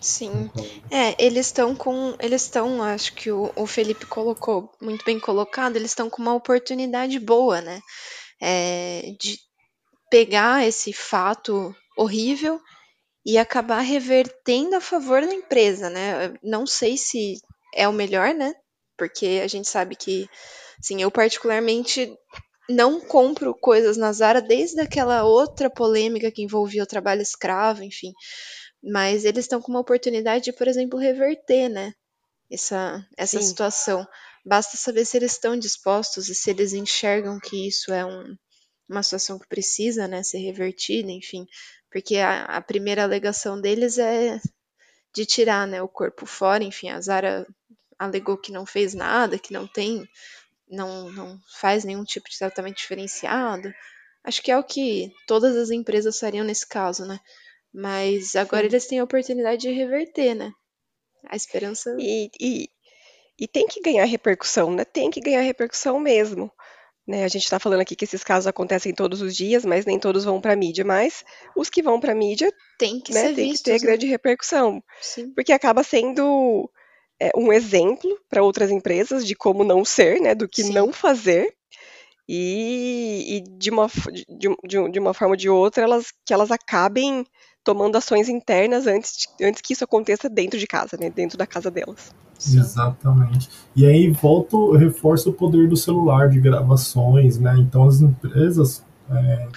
Sim. 0.00 0.50
É, 0.90 1.14
eles 1.24 1.46
estão 1.46 1.74
com. 1.74 2.14
Eles 2.20 2.42
estão, 2.42 2.82
acho 2.82 3.14
que 3.14 3.30
o, 3.30 3.50
o 3.56 3.66
Felipe 3.66 4.04
colocou 4.04 4.70
muito 4.80 5.04
bem 5.04 5.18
colocado, 5.18 5.76
eles 5.76 5.92
estão 5.92 6.10
com 6.10 6.20
uma 6.20 6.34
oportunidade 6.34 7.18
boa, 7.18 7.60
né? 7.60 7.80
É, 8.40 9.14
de 9.18 9.38
pegar 10.10 10.66
esse 10.66 10.92
fato 10.92 11.74
horrível 11.96 12.60
e 13.24 13.38
acabar 13.38 13.80
revertendo 13.80 14.76
a 14.76 14.80
favor 14.80 15.22
da 15.22 15.32
empresa, 15.32 15.88
né? 15.88 16.34
Não 16.42 16.66
sei 16.66 16.96
se 16.96 17.36
é 17.74 17.88
o 17.88 17.92
melhor, 17.92 18.34
né? 18.34 18.54
Porque 18.96 19.40
a 19.42 19.48
gente 19.48 19.68
sabe 19.68 19.96
que, 19.96 20.28
sim, 20.80 21.00
eu 21.02 21.10
particularmente 21.10 22.14
não 22.68 23.00
compro 23.00 23.54
coisas 23.54 23.96
na 23.96 24.12
Zara 24.12 24.40
desde 24.40 24.80
aquela 24.80 25.24
outra 25.24 25.68
polêmica 25.70 26.30
que 26.30 26.42
envolvia 26.42 26.82
o 26.82 26.86
trabalho 26.86 27.22
escravo, 27.22 27.82
enfim. 27.82 28.12
Mas 28.82 29.24
eles 29.24 29.44
estão 29.44 29.60
com 29.60 29.72
uma 29.72 29.80
oportunidade 29.80 30.44
de, 30.44 30.52
por 30.52 30.68
exemplo, 30.68 30.98
reverter, 30.98 31.68
né? 31.68 31.92
Essa, 32.50 33.04
essa 33.16 33.40
situação. 33.40 34.06
Basta 34.44 34.76
saber 34.76 35.06
se 35.06 35.16
eles 35.16 35.32
estão 35.32 35.58
dispostos 35.58 36.28
e 36.28 36.34
se 36.34 36.50
eles 36.50 36.74
enxergam 36.74 37.40
que 37.40 37.66
isso 37.66 37.92
é 37.92 38.04
um, 38.04 38.36
uma 38.94 39.02
situação 39.02 39.38
que 39.38 39.46
precisa 39.46 40.08
né, 40.08 40.22
ser 40.22 40.38
revertida, 40.38 41.10
enfim. 41.10 41.46
Porque 41.90 42.16
a, 42.16 42.44
a 42.44 42.60
primeira 42.60 43.02
alegação 43.02 43.60
deles 43.60 43.98
é 43.98 44.40
de 45.14 45.24
tirar 45.24 45.66
né, 45.66 45.80
o 45.80 45.88
corpo 45.88 46.26
fora, 46.26 46.64
enfim, 46.64 46.88
a 46.88 47.00
Zara 47.00 47.46
alegou 47.98 48.36
que 48.36 48.50
não 48.50 48.66
fez 48.66 48.94
nada, 48.94 49.38
que 49.38 49.52
não 49.52 49.66
tem, 49.66 50.08
não, 50.68 51.10
não 51.10 51.38
faz 51.60 51.84
nenhum 51.84 52.04
tipo 52.04 52.28
de 52.28 52.38
tratamento 52.38 52.76
diferenciado. 52.76 53.72
Acho 54.24 54.42
que 54.42 54.50
é 54.50 54.58
o 54.58 54.64
que 54.64 55.12
todas 55.26 55.56
as 55.56 55.70
empresas 55.70 56.18
fariam 56.18 56.44
nesse 56.44 56.66
caso, 56.66 57.06
né? 57.06 57.20
Mas 57.72 58.34
agora 58.34 58.62
Sim. 58.62 58.68
eles 58.68 58.86
têm 58.86 58.98
a 58.98 59.04
oportunidade 59.04 59.62
de 59.62 59.70
reverter, 59.70 60.34
né? 60.34 60.52
A 61.28 61.36
esperança. 61.36 61.94
E, 61.98 62.30
e, 62.40 62.68
e 63.38 63.48
tem 63.48 63.66
que 63.66 63.80
ganhar 63.80 64.04
repercussão, 64.04 64.72
né? 64.72 64.84
Tem 64.84 65.10
que 65.10 65.20
ganhar 65.20 65.42
repercussão 65.42 66.00
mesmo. 66.00 66.50
Né, 67.06 67.24
a 67.24 67.28
gente 67.28 67.44
está 67.44 67.58
falando 67.58 67.80
aqui 67.80 67.94
que 67.94 68.04
esses 68.04 68.24
casos 68.24 68.46
acontecem 68.46 68.94
todos 68.94 69.20
os 69.20 69.36
dias, 69.36 69.62
mas 69.64 69.84
nem 69.84 69.98
todos 69.98 70.24
vão 70.24 70.40
para 70.40 70.54
a 70.54 70.56
mídia. 70.56 70.84
Mas 70.84 71.22
os 71.54 71.68
que 71.68 71.82
vão 71.82 72.00
para 72.00 72.12
a 72.12 72.14
mídia 72.14 72.50
tem 72.78 72.98
que, 72.98 73.12
né, 73.12 73.24
tem 73.24 73.50
vistos, 73.50 73.58
que 73.58 73.64
ter 73.64 73.72
né? 73.72 73.78
grande 73.78 74.06
repercussão, 74.06 74.82
Sim. 75.02 75.30
porque 75.34 75.52
acaba 75.52 75.82
sendo 75.82 76.70
é, 77.20 77.30
um 77.36 77.52
exemplo 77.52 78.18
para 78.28 78.42
outras 78.42 78.70
empresas 78.70 79.26
de 79.26 79.34
como 79.34 79.64
não 79.64 79.84
ser, 79.84 80.18
né, 80.20 80.34
do 80.34 80.48
que 80.48 80.62
Sim. 80.62 80.72
não 80.72 80.92
fazer. 80.92 81.54
E, 82.26 83.36
e 83.36 83.58
de, 83.58 83.68
uma, 83.68 83.86
de, 83.86 84.56
de, 84.64 84.90
de 84.90 84.98
uma 84.98 85.12
forma 85.12 85.32
ou 85.32 85.36
de 85.36 85.50
outra, 85.50 85.84
elas, 85.84 86.06
que 86.24 86.32
elas 86.32 86.50
acabem 86.50 87.26
tomando 87.62 87.96
ações 87.96 88.30
internas 88.30 88.86
antes, 88.86 89.26
antes 89.42 89.60
que 89.60 89.74
isso 89.74 89.84
aconteça 89.84 90.28
dentro 90.28 90.58
de 90.58 90.66
casa, 90.66 90.96
né, 90.98 91.10
dentro 91.10 91.36
da 91.36 91.46
casa 91.46 91.70
delas. 91.70 92.14
Exatamente. 92.52 93.48
E 93.74 93.86
aí 93.86 94.10
volto, 94.10 94.72
reforça 94.72 95.30
o 95.30 95.32
poder 95.32 95.68
do 95.68 95.76
celular 95.76 96.28
de 96.28 96.40
gravações, 96.40 97.38
né? 97.38 97.56
Então 97.58 97.84
as 97.84 98.00
empresas 98.00 98.84
é, 99.10 99.48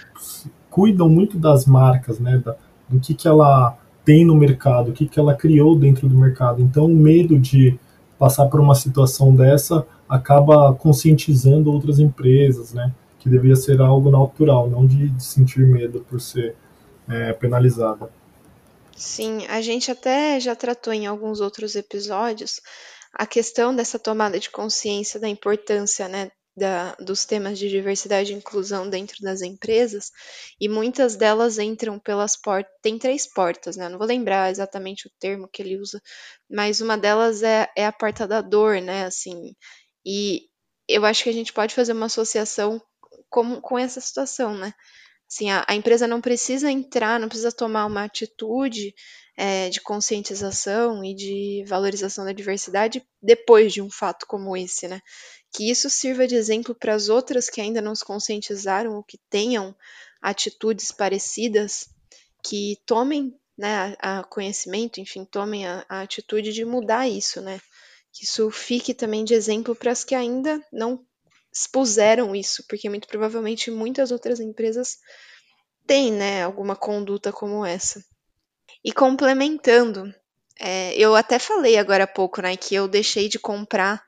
cuidam 0.70 1.10
muito 1.10 1.38
das 1.38 1.66
marcas, 1.66 2.20
né? 2.20 2.38
Da, 2.44 2.56
do 2.88 3.00
que, 3.00 3.14
que 3.14 3.28
ela 3.28 3.78
tem 4.06 4.24
no 4.26 4.36
mercado, 4.36 4.92
o 4.92 4.94
que, 4.94 5.06
que 5.06 5.20
ela 5.20 5.36
criou 5.36 5.78
dentro 5.78 6.08
do 6.08 6.16
mercado. 6.16 6.62
Então 6.62 6.86
o 6.86 6.96
medo 6.96 7.38
de 7.38 7.78
passar 8.18 8.46
por 8.48 8.60
uma 8.60 8.74
situação 8.74 9.36
dessa 9.36 9.86
acaba 10.08 10.74
conscientizando 10.74 11.72
outras 11.72 12.00
empresas, 12.00 12.74
né? 12.74 12.94
Que 13.20 13.30
deveria 13.30 13.56
ser 13.56 13.82
algo 13.82 14.10
natural, 14.10 14.70
não 14.70 14.86
de, 14.86 15.10
de 15.10 15.24
sentir 15.24 15.66
medo 15.68 16.06
por 16.10 16.22
ser 16.22 16.56
é, 17.10 17.34
penalizada. 17.34 18.10
Sim, 18.98 19.46
a 19.48 19.62
gente 19.62 19.92
até 19.92 20.40
já 20.40 20.56
tratou 20.56 20.92
em 20.92 21.06
alguns 21.06 21.40
outros 21.40 21.76
episódios 21.76 22.60
a 23.14 23.26
questão 23.28 23.76
dessa 23.76 24.00
tomada 24.00 24.40
de 24.40 24.50
consciência 24.50 25.20
da 25.20 25.30
importância, 25.30 26.08
né, 26.08 26.32
da, 26.56 26.96
dos 26.96 27.24
temas 27.24 27.60
de 27.60 27.70
diversidade 27.70 28.34
e 28.34 28.36
inclusão 28.36 28.90
dentro 28.90 29.18
das 29.22 29.42
empresas, 29.44 30.10
e 30.60 30.68
muitas 30.68 31.16
delas 31.16 31.60
entram 31.60 32.00
pelas 32.00 32.36
portas. 32.36 32.74
Tem 32.82 32.98
três 32.98 33.32
portas, 33.32 33.78
né? 33.78 33.88
Não 33.88 34.00
vou 34.00 34.08
lembrar 34.08 34.50
exatamente 34.50 35.08
o 35.08 35.12
termo 35.20 35.48
que 35.48 35.62
ele 35.62 35.78
usa, 35.80 36.02
mas 36.50 36.82
uma 36.82 36.98
delas 36.98 37.44
é, 37.44 37.70
é 37.78 37.86
a 37.86 37.92
porta 37.92 38.28
da 38.28 38.42
dor, 38.42 38.82
né? 38.82 39.06
Assim, 39.06 39.56
e 40.06 40.48
eu 40.88 41.06
acho 41.06 41.24
que 41.24 41.30
a 41.30 41.34
gente 41.34 41.54
pode 41.54 41.76
fazer 41.76 41.94
uma 41.94 42.08
associação 42.08 42.82
com, 43.30 43.62
com 43.62 43.78
essa 43.78 44.02
situação, 44.02 44.58
né? 44.58 44.74
Assim, 45.30 45.50
a, 45.52 45.66
a 45.68 45.76
empresa 45.76 46.08
não 46.08 46.22
precisa 46.22 46.72
entrar, 46.72 47.20
não 47.20 47.28
precisa 47.28 47.52
tomar 47.52 47.86
uma 47.86 48.04
atitude 48.04 48.94
é, 49.38 49.70
de 49.70 49.80
conscientização 49.82 51.04
e 51.04 51.14
de 51.14 51.64
valorização 51.68 52.26
da 52.26 52.32
diversidade 52.32 53.06
depois 53.22 53.72
de 53.72 53.82
um 53.82 53.90
fato 53.90 54.26
como 54.26 54.58
esse, 54.58 54.88
né? 54.88 55.02
Que 55.54 55.70
isso 55.70 55.90
sirva 55.90 56.28
de 56.28 56.36
exemplo 56.36 56.74
para 56.74 56.96
as 56.96 57.08
outras 57.08 57.50
que 57.50 57.62
ainda 57.62 57.82
não 57.82 57.94
se 57.94 58.04
conscientizaram 58.04 58.96
ou 58.96 59.04
que 59.04 59.20
tenham 59.30 59.76
atitudes 60.22 60.92
parecidas, 60.92 61.90
que 62.44 62.78
tomem 62.86 63.34
né, 63.58 63.96
a, 64.00 64.20
a 64.20 64.24
conhecimento, 64.24 65.00
enfim, 65.00 65.26
tomem 65.26 65.68
a, 65.68 65.86
a 65.88 66.02
atitude 66.02 66.52
de 66.52 66.66
mudar 66.66 67.08
isso, 67.08 67.42
né? 67.42 67.60
Que 68.12 68.24
isso 68.24 68.50
fique 68.50 68.94
também 68.94 69.24
de 69.24 69.34
exemplo 69.34 69.76
para 69.76 69.92
as 69.92 70.04
que 70.04 70.16
ainda 70.16 70.60
não 70.72 71.06
expuseram 71.58 72.36
isso, 72.36 72.64
porque 72.68 72.90
muito 72.90 73.08
provavelmente 73.08 73.72
muitas 73.72 74.12
outras 74.12 74.40
empresas 74.40 74.98
têm, 75.86 76.12
né, 76.12 76.44
alguma 76.44 76.76
conduta 76.76 77.32
como 77.32 77.66
essa. 77.66 78.04
E 78.84 78.92
complementando, 78.92 80.14
é, 80.60 80.96
eu 80.96 81.16
até 81.16 81.40
falei 81.40 81.78
agora 81.78 82.04
há 82.04 82.08
pouco, 82.08 82.42
né, 82.42 82.56
que 82.56 82.76
eu 82.76 82.88
deixei 82.88 83.28
de 83.28 83.40
comprar 83.40 84.04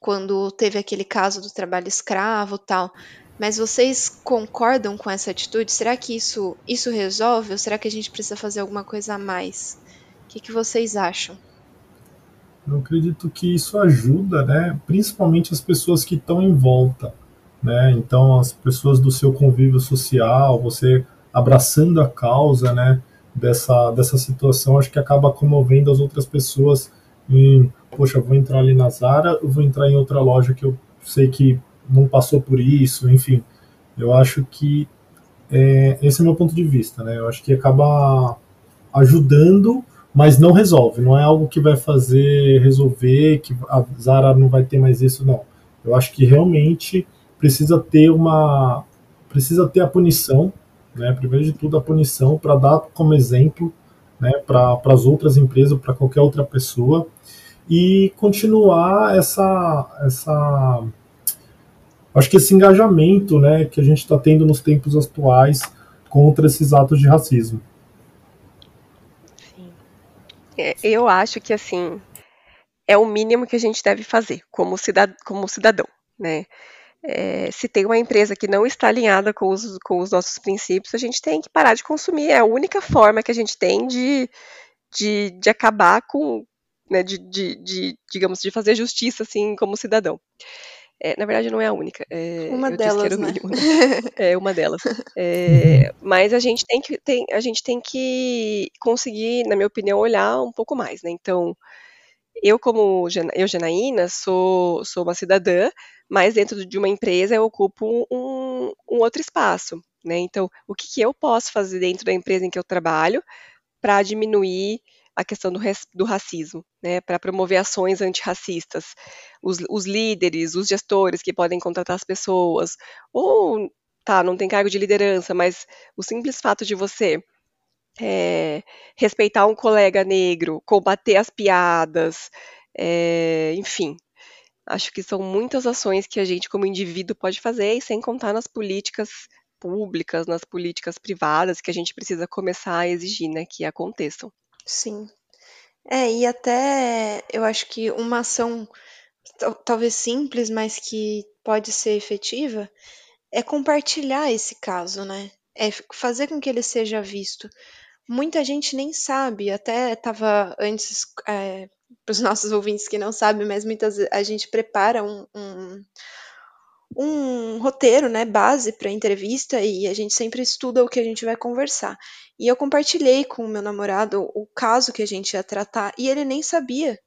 quando 0.00 0.50
teve 0.50 0.78
aquele 0.78 1.04
caso 1.04 1.40
do 1.40 1.50
trabalho 1.50 1.86
escravo 1.86 2.58
tal. 2.58 2.92
Mas 3.38 3.56
vocês 3.56 4.08
concordam 4.08 4.98
com 4.98 5.10
essa 5.10 5.30
atitude? 5.30 5.72
Será 5.72 5.96
que 5.96 6.14
isso, 6.14 6.56
isso 6.66 6.90
resolve 6.90 7.52
ou 7.52 7.58
será 7.58 7.78
que 7.78 7.88
a 7.88 7.90
gente 7.90 8.10
precisa 8.10 8.36
fazer 8.36 8.60
alguma 8.60 8.84
coisa 8.84 9.14
a 9.14 9.18
mais? 9.18 9.78
O 10.24 10.28
que, 10.28 10.40
que 10.40 10.52
vocês 10.52 10.96
acham? 10.96 11.38
Eu 12.66 12.78
acredito 12.78 13.28
que 13.30 13.54
isso 13.54 13.78
ajuda, 13.78 14.44
né, 14.44 14.78
principalmente 14.86 15.52
as 15.52 15.60
pessoas 15.60 16.04
que 16.04 16.14
estão 16.14 16.42
em 16.42 16.54
volta, 16.54 17.14
né? 17.62 17.92
Então 17.92 18.38
as 18.38 18.52
pessoas 18.52 19.00
do 19.00 19.10
seu 19.10 19.32
convívio 19.32 19.80
social, 19.80 20.60
você 20.60 21.04
abraçando 21.32 22.00
a 22.00 22.08
causa, 22.08 22.72
né, 22.72 23.00
dessa 23.34 23.90
dessa 23.92 24.18
situação, 24.18 24.78
acho 24.78 24.90
que 24.90 24.98
acaba 24.98 25.32
comovendo 25.32 25.90
as 25.90 26.00
outras 26.00 26.26
pessoas 26.26 26.92
em, 27.28 27.72
poxa, 27.96 28.20
vou 28.20 28.34
entrar 28.36 28.58
ali 28.58 28.74
na 28.74 28.90
Zara, 28.90 29.38
vou 29.42 29.62
entrar 29.62 29.88
em 29.88 29.96
outra 29.96 30.20
loja 30.20 30.54
que 30.54 30.64
eu 30.64 30.76
sei 31.02 31.28
que 31.28 31.58
não 31.88 32.06
passou 32.08 32.40
por 32.40 32.60
isso, 32.60 33.10
enfim. 33.10 33.42
Eu 33.98 34.12
acho 34.12 34.44
que 34.50 34.88
é, 35.50 35.98
esse 36.02 36.20
é 36.20 36.22
o 36.22 36.26
meu 36.26 36.36
ponto 36.36 36.54
de 36.54 36.64
vista, 36.64 37.02
né? 37.02 37.18
Eu 37.18 37.28
acho 37.28 37.42
que 37.42 37.52
acaba 37.52 38.36
ajudando 38.92 39.84
mas 40.12 40.38
não 40.38 40.52
resolve, 40.52 41.00
não 41.00 41.16
é 41.18 41.22
algo 41.22 41.46
que 41.46 41.60
vai 41.60 41.76
fazer 41.76 42.60
resolver, 42.60 43.38
que 43.38 43.56
a 43.68 43.84
Zara 44.00 44.34
não 44.34 44.48
vai 44.48 44.64
ter 44.64 44.78
mais 44.78 45.00
isso, 45.00 45.24
não. 45.24 45.42
Eu 45.84 45.94
acho 45.94 46.12
que 46.12 46.24
realmente 46.24 47.06
precisa 47.38 47.78
ter 47.78 48.10
uma 48.10 48.84
precisa 49.28 49.68
ter 49.68 49.80
a 49.80 49.86
punição, 49.86 50.52
né? 50.94 51.12
Primeiro 51.12 51.44
de 51.44 51.52
tudo 51.52 51.76
a 51.76 51.80
punição 51.80 52.36
para 52.36 52.56
dar 52.56 52.80
como 52.92 53.14
exemplo, 53.14 53.72
né, 54.20 54.32
para 54.46 54.78
as 54.86 55.06
outras 55.06 55.36
empresas, 55.36 55.78
para 55.78 55.94
qualquer 55.94 56.20
outra 56.20 56.44
pessoa 56.44 57.06
e 57.68 58.12
continuar 58.16 59.16
essa 59.16 59.98
essa 60.04 60.84
acho 62.12 62.28
que 62.28 62.36
esse 62.36 62.52
engajamento, 62.52 63.38
né, 63.38 63.64
que 63.64 63.80
a 63.80 63.84
gente 63.84 63.98
está 63.98 64.18
tendo 64.18 64.44
nos 64.44 64.60
tempos 64.60 64.96
atuais 64.96 65.62
contra 66.08 66.46
esses 66.46 66.72
atos 66.72 66.98
de 66.98 67.06
racismo. 67.08 67.60
É, 70.60 70.74
eu 70.82 71.08
acho 71.08 71.40
que 71.40 71.52
assim 71.52 72.00
é 72.86 72.96
o 72.96 73.06
mínimo 73.06 73.46
que 73.46 73.56
a 73.56 73.58
gente 73.58 73.82
deve 73.82 74.02
fazer 74.02 74.42
como, 74.50 74.76
como 75.24 75.48
cidadão, 75.48 75.86
né? 76.18 76.44
É, 77.02 77.50
se 77.50 77.68
tem 77.68 77.86
uma 77.86 77.96
empresa 77.96 78.36
que 78.36 78.48
não 78.48 78.66
está 78.66 78.88
alinhada 78.88 79.32
com 79.32 79.48
os, 79.48 79.78
com 79.78 80.00
os 80.00 80.10
nossos 80.10 80.38
princípios, 80.38 80.94
a 80.94 80.98
gente 80.98 81.22
tem 81.22 81.40
que 81.40 81.48
parar 81.48 81.74
de 81.74 81.82
consumir. 81.84 82.30
É 82.30 82.38
a 82.38 82.44
única 82.44 82.80
forma 82.80 83.22
que 83.22 83.30
a 83.30 83.34
gente 83.34 83.56
tem 83.56 83.86
de, 83.86 84.28
de, 84.92 85.30
de 85.30 85.48
acabar 85.48 86.02
com, 86.02 86.44
né, 86.90 87.02
de, 87.02 87.16
de, 87.16 87.54
de, 87.62 87.98
digamos, 88.12 88.40
de 88.40 88.50
fazer 88.50 88.74
justiça, 88.74 89.22
assim, 89.22 89.56
como 89.56 89.76
cidadão. 89.76 90.20
É, 91.02 91.14
na 91.18 91.24
verdade, 91.26 91.50
não 91.50 91.60
é 91.60 91.66
a 91.66 91.72
única. 91.72 92.04
É, 92.10 92.48
uma 92.50 92.70
delas, 92.70 93.16
né? 93.16 93.28
Mínimo, 93.28 93.48
né? 93.48 93.56
É 94.16 94.36
uma 94.36 94.52
delas. 94.52 94.82
É, 95.16 95.92
mas 96.02 96.32
a 96.34 96.38
gente 96.38 96.64
tem 96.66 96.80
que 96.80 96.98
tem, 96.98 97.24
a 97.32 97.40
gente 97.40 97.62
tem 97.62 97.80
que 97.80 98.70
conseguir, 98.80 99.44
na 99.46 99.56
minha 99.56 99.66
opinião, 99.66 99.98
olhar 99.98 100.42
um 100.42 100.52
pouco 100.52 100.76
mais, 100.76 101.02
né? 101.02 101.10
Então, 101.10 101.56
eu 102.42 102.58
como 102.58 103.08
eu 103.34 103.46
Janaína 103.48 104.08
sou 104.08 104.84
sou 104.84 105.04
uma 105.04 105.14
cidadã, 105.14 105.70
mas 106.08 106.34
dentro 106.34 106.64
de 106.66 106.78
uma 106.78 106.88
empresa 106.88 107.34
eu 107.34 107.44
ocupo 107.44 108.06
um, 108.10 108.72
um 108.90 108.98
outro 109.00 109.20
espaço, 109.22 109.80
né? 110.04 110.18
Então, 110.18 110.50
o 110.68 110.74
que, 110.74 110.86
que 110.94 111.00
eu 111.02 111.14
posso 111.14 111.52
fazer 111.52 111.80
dentro 111.80 112.04
da 112.04 112.12
empresa 112.12 112.46
em 112.46 112.50
que 112.50 112.58
eu 112.58 112.64
trabalho 112.64 113.22
para 113.80 114.02
diminuir 114.02 114.80
a 115.20 115.24
questão 115.24 115.52
do, 115.52 115.60
do 115.94 116.04
racismo, 116.04 116.64
né, 116.82 117.00
para 117.00 117.18
promover 117.18 117.58
ações 117.58 118.00
antirracistas. 118.00 118.94
Os, 119.42 119.58
os 119.68 119.86
líderes, 119.86 120.54
os 120.54 120.68
gestores 120.68 121.22
que 121.22 121.32
podem 121.32 121.58
contratar 121.58 121.96
as 121.96 122.04
pessoas, 122.04 122.76
ou 123.12 123.70
tá, 124.04 124.22
não 124.22 124.36
tem 124.36 124.48
cargo 124.48 124.70
de 124.70 124.78
liderança, 124.78 125.34
mas 125.34 125.66
o 125.96 126.02
simples 126.02 126.40
fato 126.40 126.64
de 126.64 126.74
você 126.74 127.22
é, 128.00 128.62
respeitar 128.96 129.46
um 129.46 129.54
colega 129.54 130.04
negro, 130.04 130.62
combater 130.66 131.16
as 131.16 131.30
piadas, 131.30 132.30
é, 132.78 133.54
enfim, 133.56 133.96
acho 134.66 134.92
que 134.92 135.02
são 135.02 135.20
muitas 135.20 135.66
ações 135.66 136.06
que 136.06 136.20
a 136.20 136.24
gente, 136.24 136.48
como 136.48 136.66
indivíduo, 136.66 137.16
pode 137.16 137.40
fazer, 137.40 137.74
e 137.74 137.82
sem 137.82 138.00
contar 138.00 138.32
nas 138.32 138.46
políticas 138.46 139.10
públicas, 139.60 140.26
nas 140.26 140.44
políticas 140.44 140.98
privadas, 140.98 141.60
que 141.60 141.70
a 141.70 141.74
gente 141.74 141.94
precisa 141.94 142.26
começar 142.26 142.78
a 142.78 142.88
exigir 142.88 143.28
né, 143.30 143.44
que 143.48 143.64
aconteçam. 143.64 144.32
Sim. 144.66 145.08
É, 145.90 146.10
e 146.12 146.26
até 146.26 147.24
eu 147.32 147.44
acho 147.44 147.66
que 147.68 147.90
uma 147.92 148.20
ação 148.20 148.68
talvez 149.64 149.94
simples, 149.94 150.50
mas 150.50 150.78
que 150.78 151.24
pode 151.44 151.72
ser 151.72 151.92
efetiva, 151.96 152.70
é 153.32 153.42
compartilhar 153.42 154.32
esse 154.32 154.56
caso, 154.56 155.04
né? 155.04 155.30
É 155.56 155.70
fazer 155.94 156.28
com 156.28 156.40
que 156.40 156.48
ele 156.50 156.62
seja 156.62 157.02
visto. 157.02 157.48
Muita 158.08 158.44
gente 158.44 158.76
nem 158.76 158.92
sabe, 158.92 159.50
até 159.50 159.92
estava 159.92 160.56
antes, 160.58 161.06
é, 161.28 161.68
para 162.06 162.12
os 162.12 162.20
nossos 162.20 162.52
ouvintes 162.52 162.88
que 162.88 162.98
não 162.98 163.12
sabem, 163.12 163.46
mas 163.46 163.64
muitas 163.64 163.98
a 164.12 164.22
gente 164.22 164.48
prepara 164.48 165.02
um, 165.04 165.26
um, 165.34 165.84
um 166.96 167.58
roteiro, 167.58 168.08
né, 168.08 168.24
base 168.24 168.72
para 168.72 168.90
entrevista 168.90 169.60
e 169.60 169.86
a 169.86 169.94
gente 169.94 170.14
sempre 170.14 170.42
estuda 170.42 170.84
o 170.84 170.88
que 170.88 170.98
a 170.98 171.04
gente 171.04 171.24
vai 171.24 171.36
conversar. 171.36 171.96
E 172.38 172.46
eu 172.48 172.56
compartilhei 172.56 173.24
com 173.24 173.44
o 173.44 173.48
meu 173.48 173.62
namorado 173.62 174.22
o 174.34 174.46
caso 174.54 174.92
que 174.92 175.02
a 175.02 175.06
gente 175.06 175.34
ia 175.34 175.42
tratar 175.42 175.94
e 175.96 176.08
ele 176.08 176.24
nem 176.24 176.42
sabia. 176.42 176.98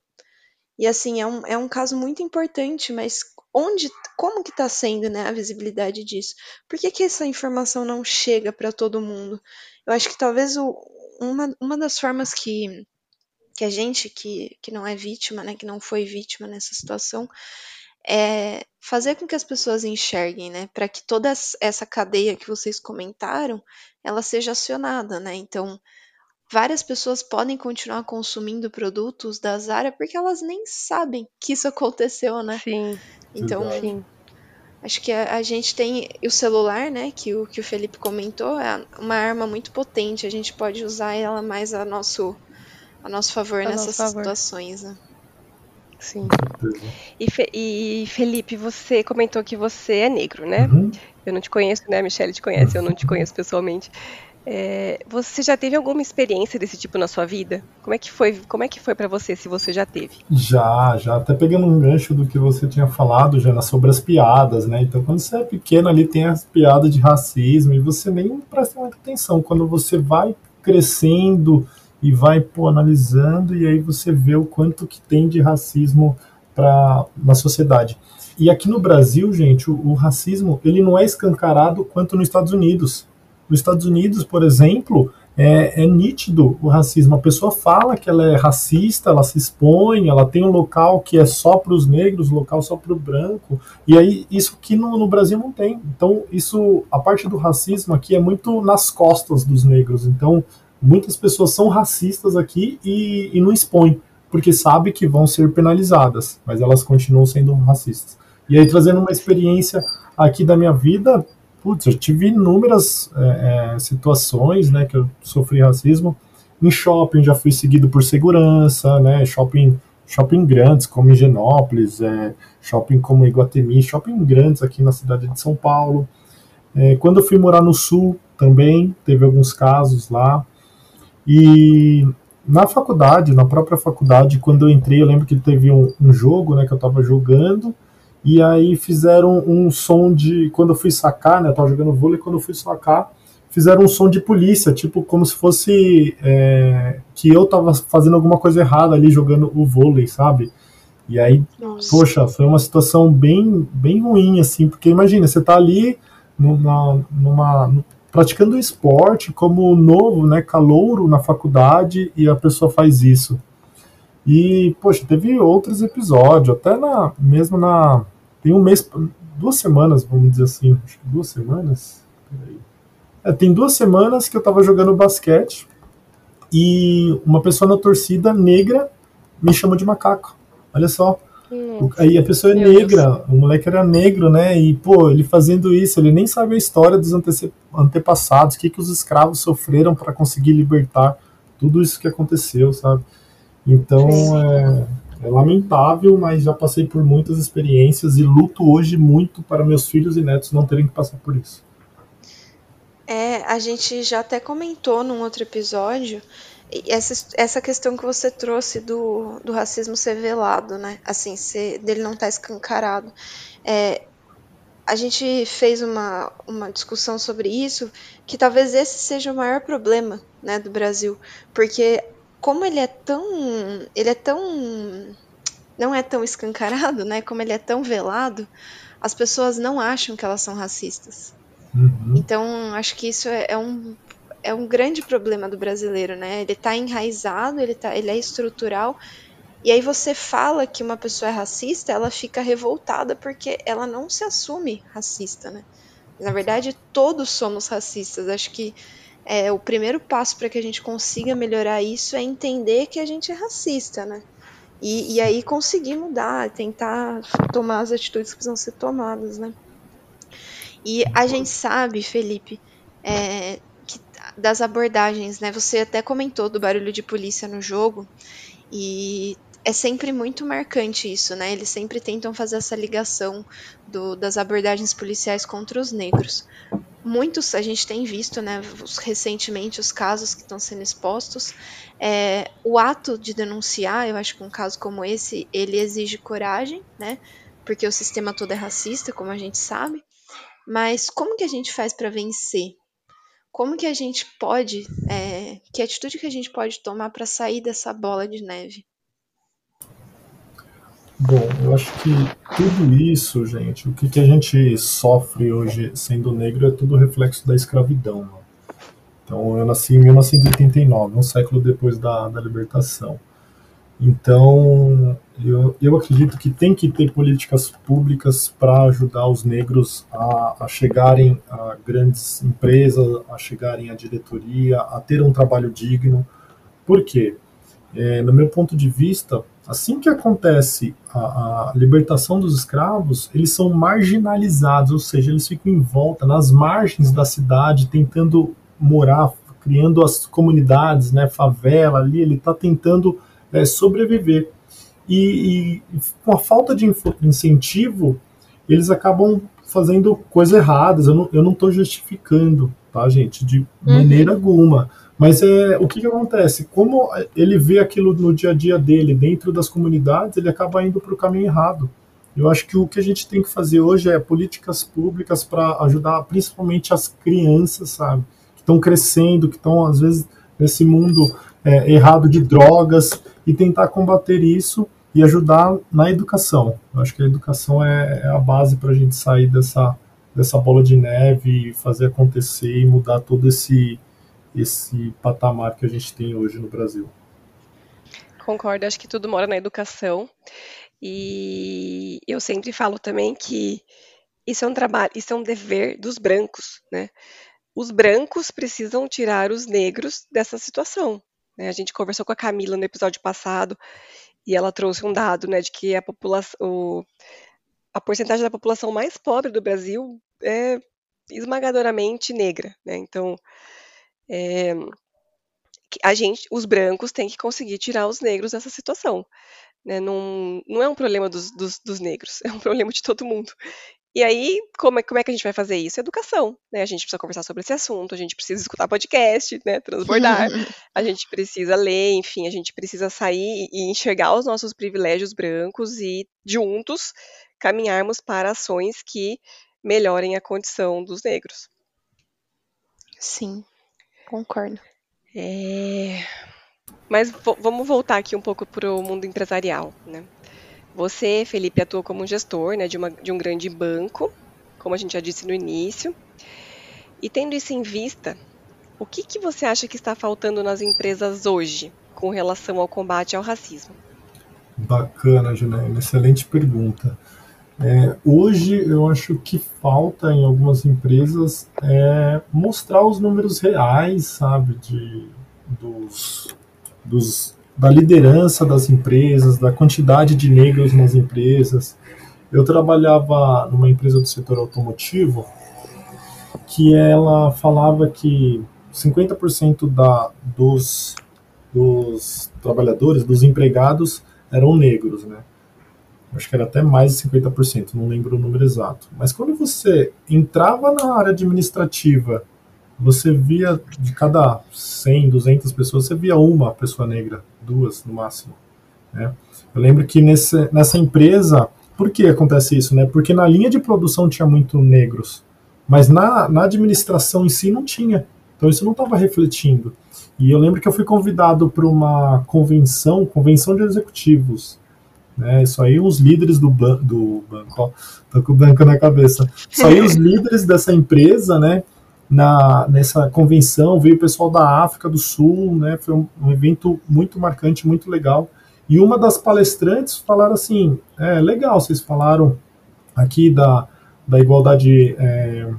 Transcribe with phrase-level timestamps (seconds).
[0.78, 3.20] E assim, é um, é um caso muito importante, mas
[3.54, 6.34] onde, como que está sendo né, a visibilidade disso?
[6.68, 9.40] Por que, que essa informação não chega para todo mundo?
[9.86, 10.76] Eu acho que talvez o,
[11.20, 12.86] uma, uma das formas que,
[13.56, 17.30] que a gente que, que não é vítima, né, que não foi vítima nessa situação,
[18.08, 21.32] é fazer com que as pessoas enxerguem, né, para que toda
[21.62, 23.64] essa cadeia que vocês comentaram,
[24.04, 25.34] ela seja acionada, né?
[25.36, 25.80] Então,
[26.52, 32.44] várias pessoas podem continuar consumindo produtos da Zara porque elas nem sabem que isso aconteceu,
[32.44, 32.60] né?
[32.60, 33.00] Sim.
[33.34, 34.04] Então, Sim.
[34.82, 38.60] acho que a, a, gente tem o celular, né, que o que o Felipe comentou,
[38.60, 40.28] é uma arma muito potente.
[40.28, 42.36] A gente pode usar ela mais a nosso
[43.02, 44.24] a nosso favor a nessas nosso favor.
[44.24, 44.98] situações, né?
[46.04, 46.28] Sim.
[47.18, 50.68] E, Fe, e, Felipe, você comentou que você é negro, né?
[50.68, 50.92] Uhum.
[51.26, 52.00] Eu não te conheço, né?
[52.00, 53.90] A Michelle te conhece, eu não te conheço pessoalmente.
[54.46, 57.64] É, você já teve alguma experiência desse tipo na sua vida?
[57.82, 58.42] Como é que foi?
[58.50, 60.18] Como é que foi para você, se você já teve?
[60.30, 61.16] Já, já.
[61.16, 64.82] Até pegando um gancho do que você tinha falado, Jana, sobre as piadas, né?
[64.82, 68.78] Então, quando você é pequeno ali tem as piadas de racismo e você nem presta
[68.78, 69.42] muita atenção.
[69.42, 71.66] Quando você vai crescendo
[72.04, 76.16] e vai pô, analisando e aí você vê o quanto que tem de racismo
[76.54, 77.98] para na sociedade.
[78.38, 82.52] E aqui no Brasil, gente, o, o racismo ele não é escancarado quanto nos Estados
[82.52, 83.08] Unidos
[83.50, 87.16] nos Estados Unidos, por exemplo, é, é, nítido o racismo.
[87.16, 91.18] A pessoa fala que ela é racista, ela se expõe, ela tem um local que
[91.18, 93.60] é só para os negros, local só para o branco.
[93.88, 95.80] E aí isso que no, no, Brasil não tem.
[95.96, 100.06] Então isso, a parte do racismo aqui é muito nas costas dos negros.
[100.06, 100.44] Então
[100.84, 106.40] muitas pessoas são racistas aqui e, e não expõem, porque sabe que vão ser penalizadas,
[106.46, 108.18] mas elas continuam sendo racistas.
[108.50, 109.82] E aí trazendo uma experiência
[110.18, 111.26] aqui da minha vida,
[111.62, 116.16] putz, eu tive inúmeras é, é, situações, né, que eu sofri racismo.
[116.62, 123.00] Em shopping já fui seguido por segurança, né, shopping, shopping grandes como Higienópolis, é, shopping
[123.00, 126.08] como Iguatemi, shopping grandes aqui na cidade de São Paulo.
[126.76, 130.46] É, quando eu fui morar no Sul também, teve alguns casos lá.
[131.26, 132.08] E
[132.46, 136.56] na faculdade, na própria faculdade, quando eu entrei, eu lembro que teve um, um jogo,
[136.56, 137.74] né, que eu estava jogando,
[138.24, 140.50] e aí fizeram um som de.
[140.52, 141.50] Quando eu fui sacar, né?
[141.50, 143.12] Eu tava jogando vôlei, quando eu fui sacar,
[143.50, 148.38] fizeram um som de polícia, tipo, como se fosse é, que eu tava fazendo alguma
[148.38, 150.52] coisa errada ali jogando o vôlei, sabe?
[151.10, 151.90] E aí, Nossa.
[151.92, 155.98] poxa, foi uma situação bem, bem ruim, assim, porque imagina, você tá ali
[156.40, 157.72] numa, numa,
[158.14, 163.42] praticando esporte como novo, né, calouro na faculdade e a pessoa faz isso.
[164.26, 168.06] E, poxa, teve outros episódios, até na, mesmo na,
[168.40, 168.88] tem um mês,
[169.36, 172.06] duas semanas, vamos dizer assim, acho que duas semanas.
[173.24, 175.68] É, tem duas semanas que eu tava jogando basquete
[176.54, 178.92] e uma pessoa na torcida negra
[179.42, 180.38] me chamou de macaco.
[180.72, 181.20] Olha só.
[181.98, 183.22] Aí a pessoa é Meu negra, Deus.
[183.30, 184.60] o moleque era negro, né?
[184.60, 187.14] E, pô, ele fazendo isso, ele nem sabe a história dos
[187.74, 191.18] antepassados, o que, que os escravos sofreram para conseguir libertar
[191.58, 193.04] tudo isso que aconteceu, sabe?
[193.66, 194.10] Então,
[194.42, 194.88] é,
[195.24, 200.18] é lamentável, mas já passei por muitas experiências e luto hoje muito para meus filhos
[200.18, 201.64] e netos não terem que passar por isso.
[203.08, 206.22] É, a gente já até comentou num outro episódio
[206.88, 211.00] essa, essa questão que você trouxe do, do racismo ser velado, né?
[211.06, 213.12] Assim, ser, dele não estar tá escancarado.
[213.64, 214.04] É,
[214.86, 217.92] a gente fez uma, uma discussão sobre isso,
[218.26, 221.18] que talvez esse seja o maior problema né, do Brasil,
[221.54, 222.04] porque
[222.44, 223.24] como ele é tão.
[223.96, 225.16] Ele é tão.
[225.78, 227.22] Não é tão escancarado, né?
[227.22, 228.46] Como ele é tão velado,
[229.00, 231.34] as pessoas não acham que elas são racistas.
[231.74, 232.16] Uhum.
[232.18, 233.96] Então, acho que isso é, é, um,
[234.44, 236.42] é um grande problema do brasileiro, né?
[236.42, 239.00] Ele está enraizado, ele, tá, ele é estrutural.
[239.64, 244.10] E aí você fala que uma pessoa é racista, ela fica revoltada porque ela não
[244.10, 245.64] se assume racista, né?
[246.20, 248.28] Na verdade, todos somos racistas.
[248.28, 248.76] Acho que
[249.26, 253.06] é, o primeiro passo para que a gente consiga melhorar isso é entender que a
[253.06, 254.22] gente é racista, né?
[254.82, 257.22] E, e aí conseguir mudar, tentar
[257.54, 259.54] tomar as atitudes que precisam ser tomadas, né?
[260.86, 262.60] E a gente sabe, Felipe,
[263.02, 263.60] é,
[264.38, 265.52] das abordagens, né?
[265.52, 268.08] Você até comentou do barulho de polícia no jogo
[268.72, 271.52] e é sempre muito marcante isso, né?
[271.54, 273.46] Eles sempre tentam fazer essa ligação
[273.88, 276.46] do, das abordagens policiais contra os negros.
[277.04, 278.62] Muitos a gente tem visto, né,
[279.02, 281.54] recentemente os casos que estão sendo expostos.
[282.00, 286.82] É, o ato de denunciar, eu acho que um caso como esse, ele exige coragem,
[286.98, 287.18] né?
[287.66, 290.04] Porque o sistema todo é racista, como a gente sabe.
[290.68, 292.76] Mas como que a gente faz para vencer?
[293.54, 297.62] Como que a gente pode, é, que atitude que a gente pode tomar para sair
[297.62, 298.84] dessa bola de neve?
[301.20, 302.10] Bom, eu acho que
[302.58, 307.48] tudo isso, gente, o que, que a gente sofre hoje sendo negro é tudo reflexo
[307.48, 308.24] da escravidão.
[308.24, 308.40] Né?
[309.24, 313.20] Então, eu nasci em 1989, um século depois da, da libertação.
[314.02, 320.66] Então, eu, eu acredito que tem que ter políticas públicas para ajudar os negros a,
[320.66, 326.26] a chegarem a grandes empresas, a chegarem à diretoria, a ter um trabalho digno.
[326.86, 327.38] Por quê?
[327.96, 333.52] É, no meu ponto de vista, Assim que acontece a, a, libertação dos escravos, eles
[333.52, 340.04] são marginalizados, ou seja, eles ficam em volta, nas margens da cidade, tentando morar, criando
[340.04, 343.20] as comunidades, né, favela ali, ele está tentando
[343.54, 344.52] é, sobreviver.
[345.08, 348.20] E, e, com a falta de incentivo,
[348.68, 351.08] eles acabam fazendo coisas erradas.
[351.08, 353.66] Eu não estou justificando, tá, gente, de uhum.
[353.96, 354.90] maneira alguma.
[355.18, 356.66] Mas é, o que, que acontece?
[356.66, 361.00] Como ele vê aquilo no dia a dia dele, dentro das comunidades, ele acaba indo
[361.00, 361.90] para o caminho errado.
[362.36, 365.78] Eu acho que o que a gente tem que fazer hoje é políticas públicas para
[365.84, 368.24] ajudar principalmente as crianças, sabe?
[368.56, 373.88] Que estão crescendo, que estão, às vezes, nesse mundo é, errado de drogas, e tentar
[373.90, 376.80] combater isso e ajudar na educação.
[376.94, 379.98] Eu acho que a educação é, é a base para a gente sair dessa,
[380.36, 384.00] dessa bola de neve e fazer acontecer e mudar todo esse
[384.56, 387.10] esse patamar que a gente tem hoje no Brasil.
[388.46, 390.30] Concordo, acho que tudo mora na educação.
[391.02, 393.82] E eu sempre falo também que
[394.46, 397.10] isso é um trabalho, isso é um dever dos brancos, né?
[397.76, 401.22] Os brancos precisam tirar os negros dessa situação.
[401.58, 401.70] Né?
[401.70, 403.78] A gente conversou com a Camila no episódio passado
[404.46, 407.06] e ela trouxe um dado, né, de que a população,
[407.94, 410.80] a porcentagem da população mais pobre do Brasil é
[411.32, 412.98] esmagadoramente negra, né?
[412.98, 413.38] Então,
[414.30, 414.74] é,
[416.04, 419.26] a gente, os brancos têm que conseguir tirar os negros dessa situação.
[419.86, 420.00] Né?
[420.00, 423.54] Não, não é um problema dos, dos, dos, negros, é um problema de todo mundo.
[424.16, 426.00] E aí, como é, como é que a gente vai fazer isso?
[426.00, 426.58] Educação.
[426.72, 426.82] Né?
[426.82, 429.80] A gente precisa conversar sobre esse assunto, a gente precisa escutar podcast, né?
[429.80, 430.50] transbordar,
[430.94, 436.00] a gente precisa ler, enfim, a gente precisa sair e enxergar os nossos privilégios brancos
[436.00, 437.14] e, juntos,
[437.60, 439.40] caminharmos para ações que
[439.84, 441.68] melhorem a condição dos negros.
[443.20, 443.64] Sim,
[444.34, 444.80] Concordo.
[445.36, 446.26] É...
[447.08, 450.24] Mas vamos voltar aqui um pouco para o mundo empresarial, né?
[450.96, 454.32] Você, Felipe, atua como gestor né, de, uma, de um grande banco,
[454.78, 456.16] como a gente já disse no início.
[457.22, 458.38] E tendo isso em vista,
[459.00, 463.36] o que, que você acha que está faltando nas empresas hoje com relação ao combate
[463.36, 463.96] ao racismo?
[464.78, 466.00] Bacana, Janaína.
[466.00, 467.18] Excelente pergunta.
[467.80, 474.76] É, hoje eu acho que falta em algumas empresas é, mostrar os números reais, sabe,
[474.76, 475.28] de,
[475.82, 476.56] dos,
[477.04, 481.98] dos, da liderança das empresas, da quantidade de negros nas empresas.
[482.52, 485.46] Eu trabalhava numa empresa do setor automotivo
[486.68, 491.16] que ela falava que 50% da, dos,
[491.74, 495.38] dos trabalhadores, dos empregados, eram negros, né?
[496.36, 499.08] acho que era até mais de 50%, não lembro o número exato.
[499.18, 502.44] Mas quando você entrava na área administrativa,
[503.00, 508.54] você via de cada 100, 200 pessoas, você via uma pessoa negra, duas no máximo.
[509.14, 509.32] Né?
[509.74, 512.96] Eu lembro que nesse, nessa empresa, por que acontece isso?
[512.96, 513.06] Né?
[513.06, 515.44] Porque na linha de produção tinha muito negros,
[515.88, 518.26] mas na, na administração em si não tinha.
[518.58, 519.94] Então isso não estava refletindo.
[520.40, 524.80] E eu lembro que eu fui convidado para uma convenção, convenção de executivos,
[525.38, 525.64] né?
[525.64, 527.90] Isso aí os líderes do, ban do banco, ó,
[528.32, 529.50] tô com o banco na cabeça.
[529.70, 531.84] Isso aí os líderes dessa empresa, né?
[532.34, 535.98] Na, nessa convenção veio o pessoal da África do Sul, né?
[535.98, 538.50] Foi um, um evento muito marcante, muito legal.
[538.90, 542.58] E uma das palestrantes falaram assim: é legal, vocês falaram
[543.16, 543.88] aqui da,
[544.28, 545.70] da igualdade é,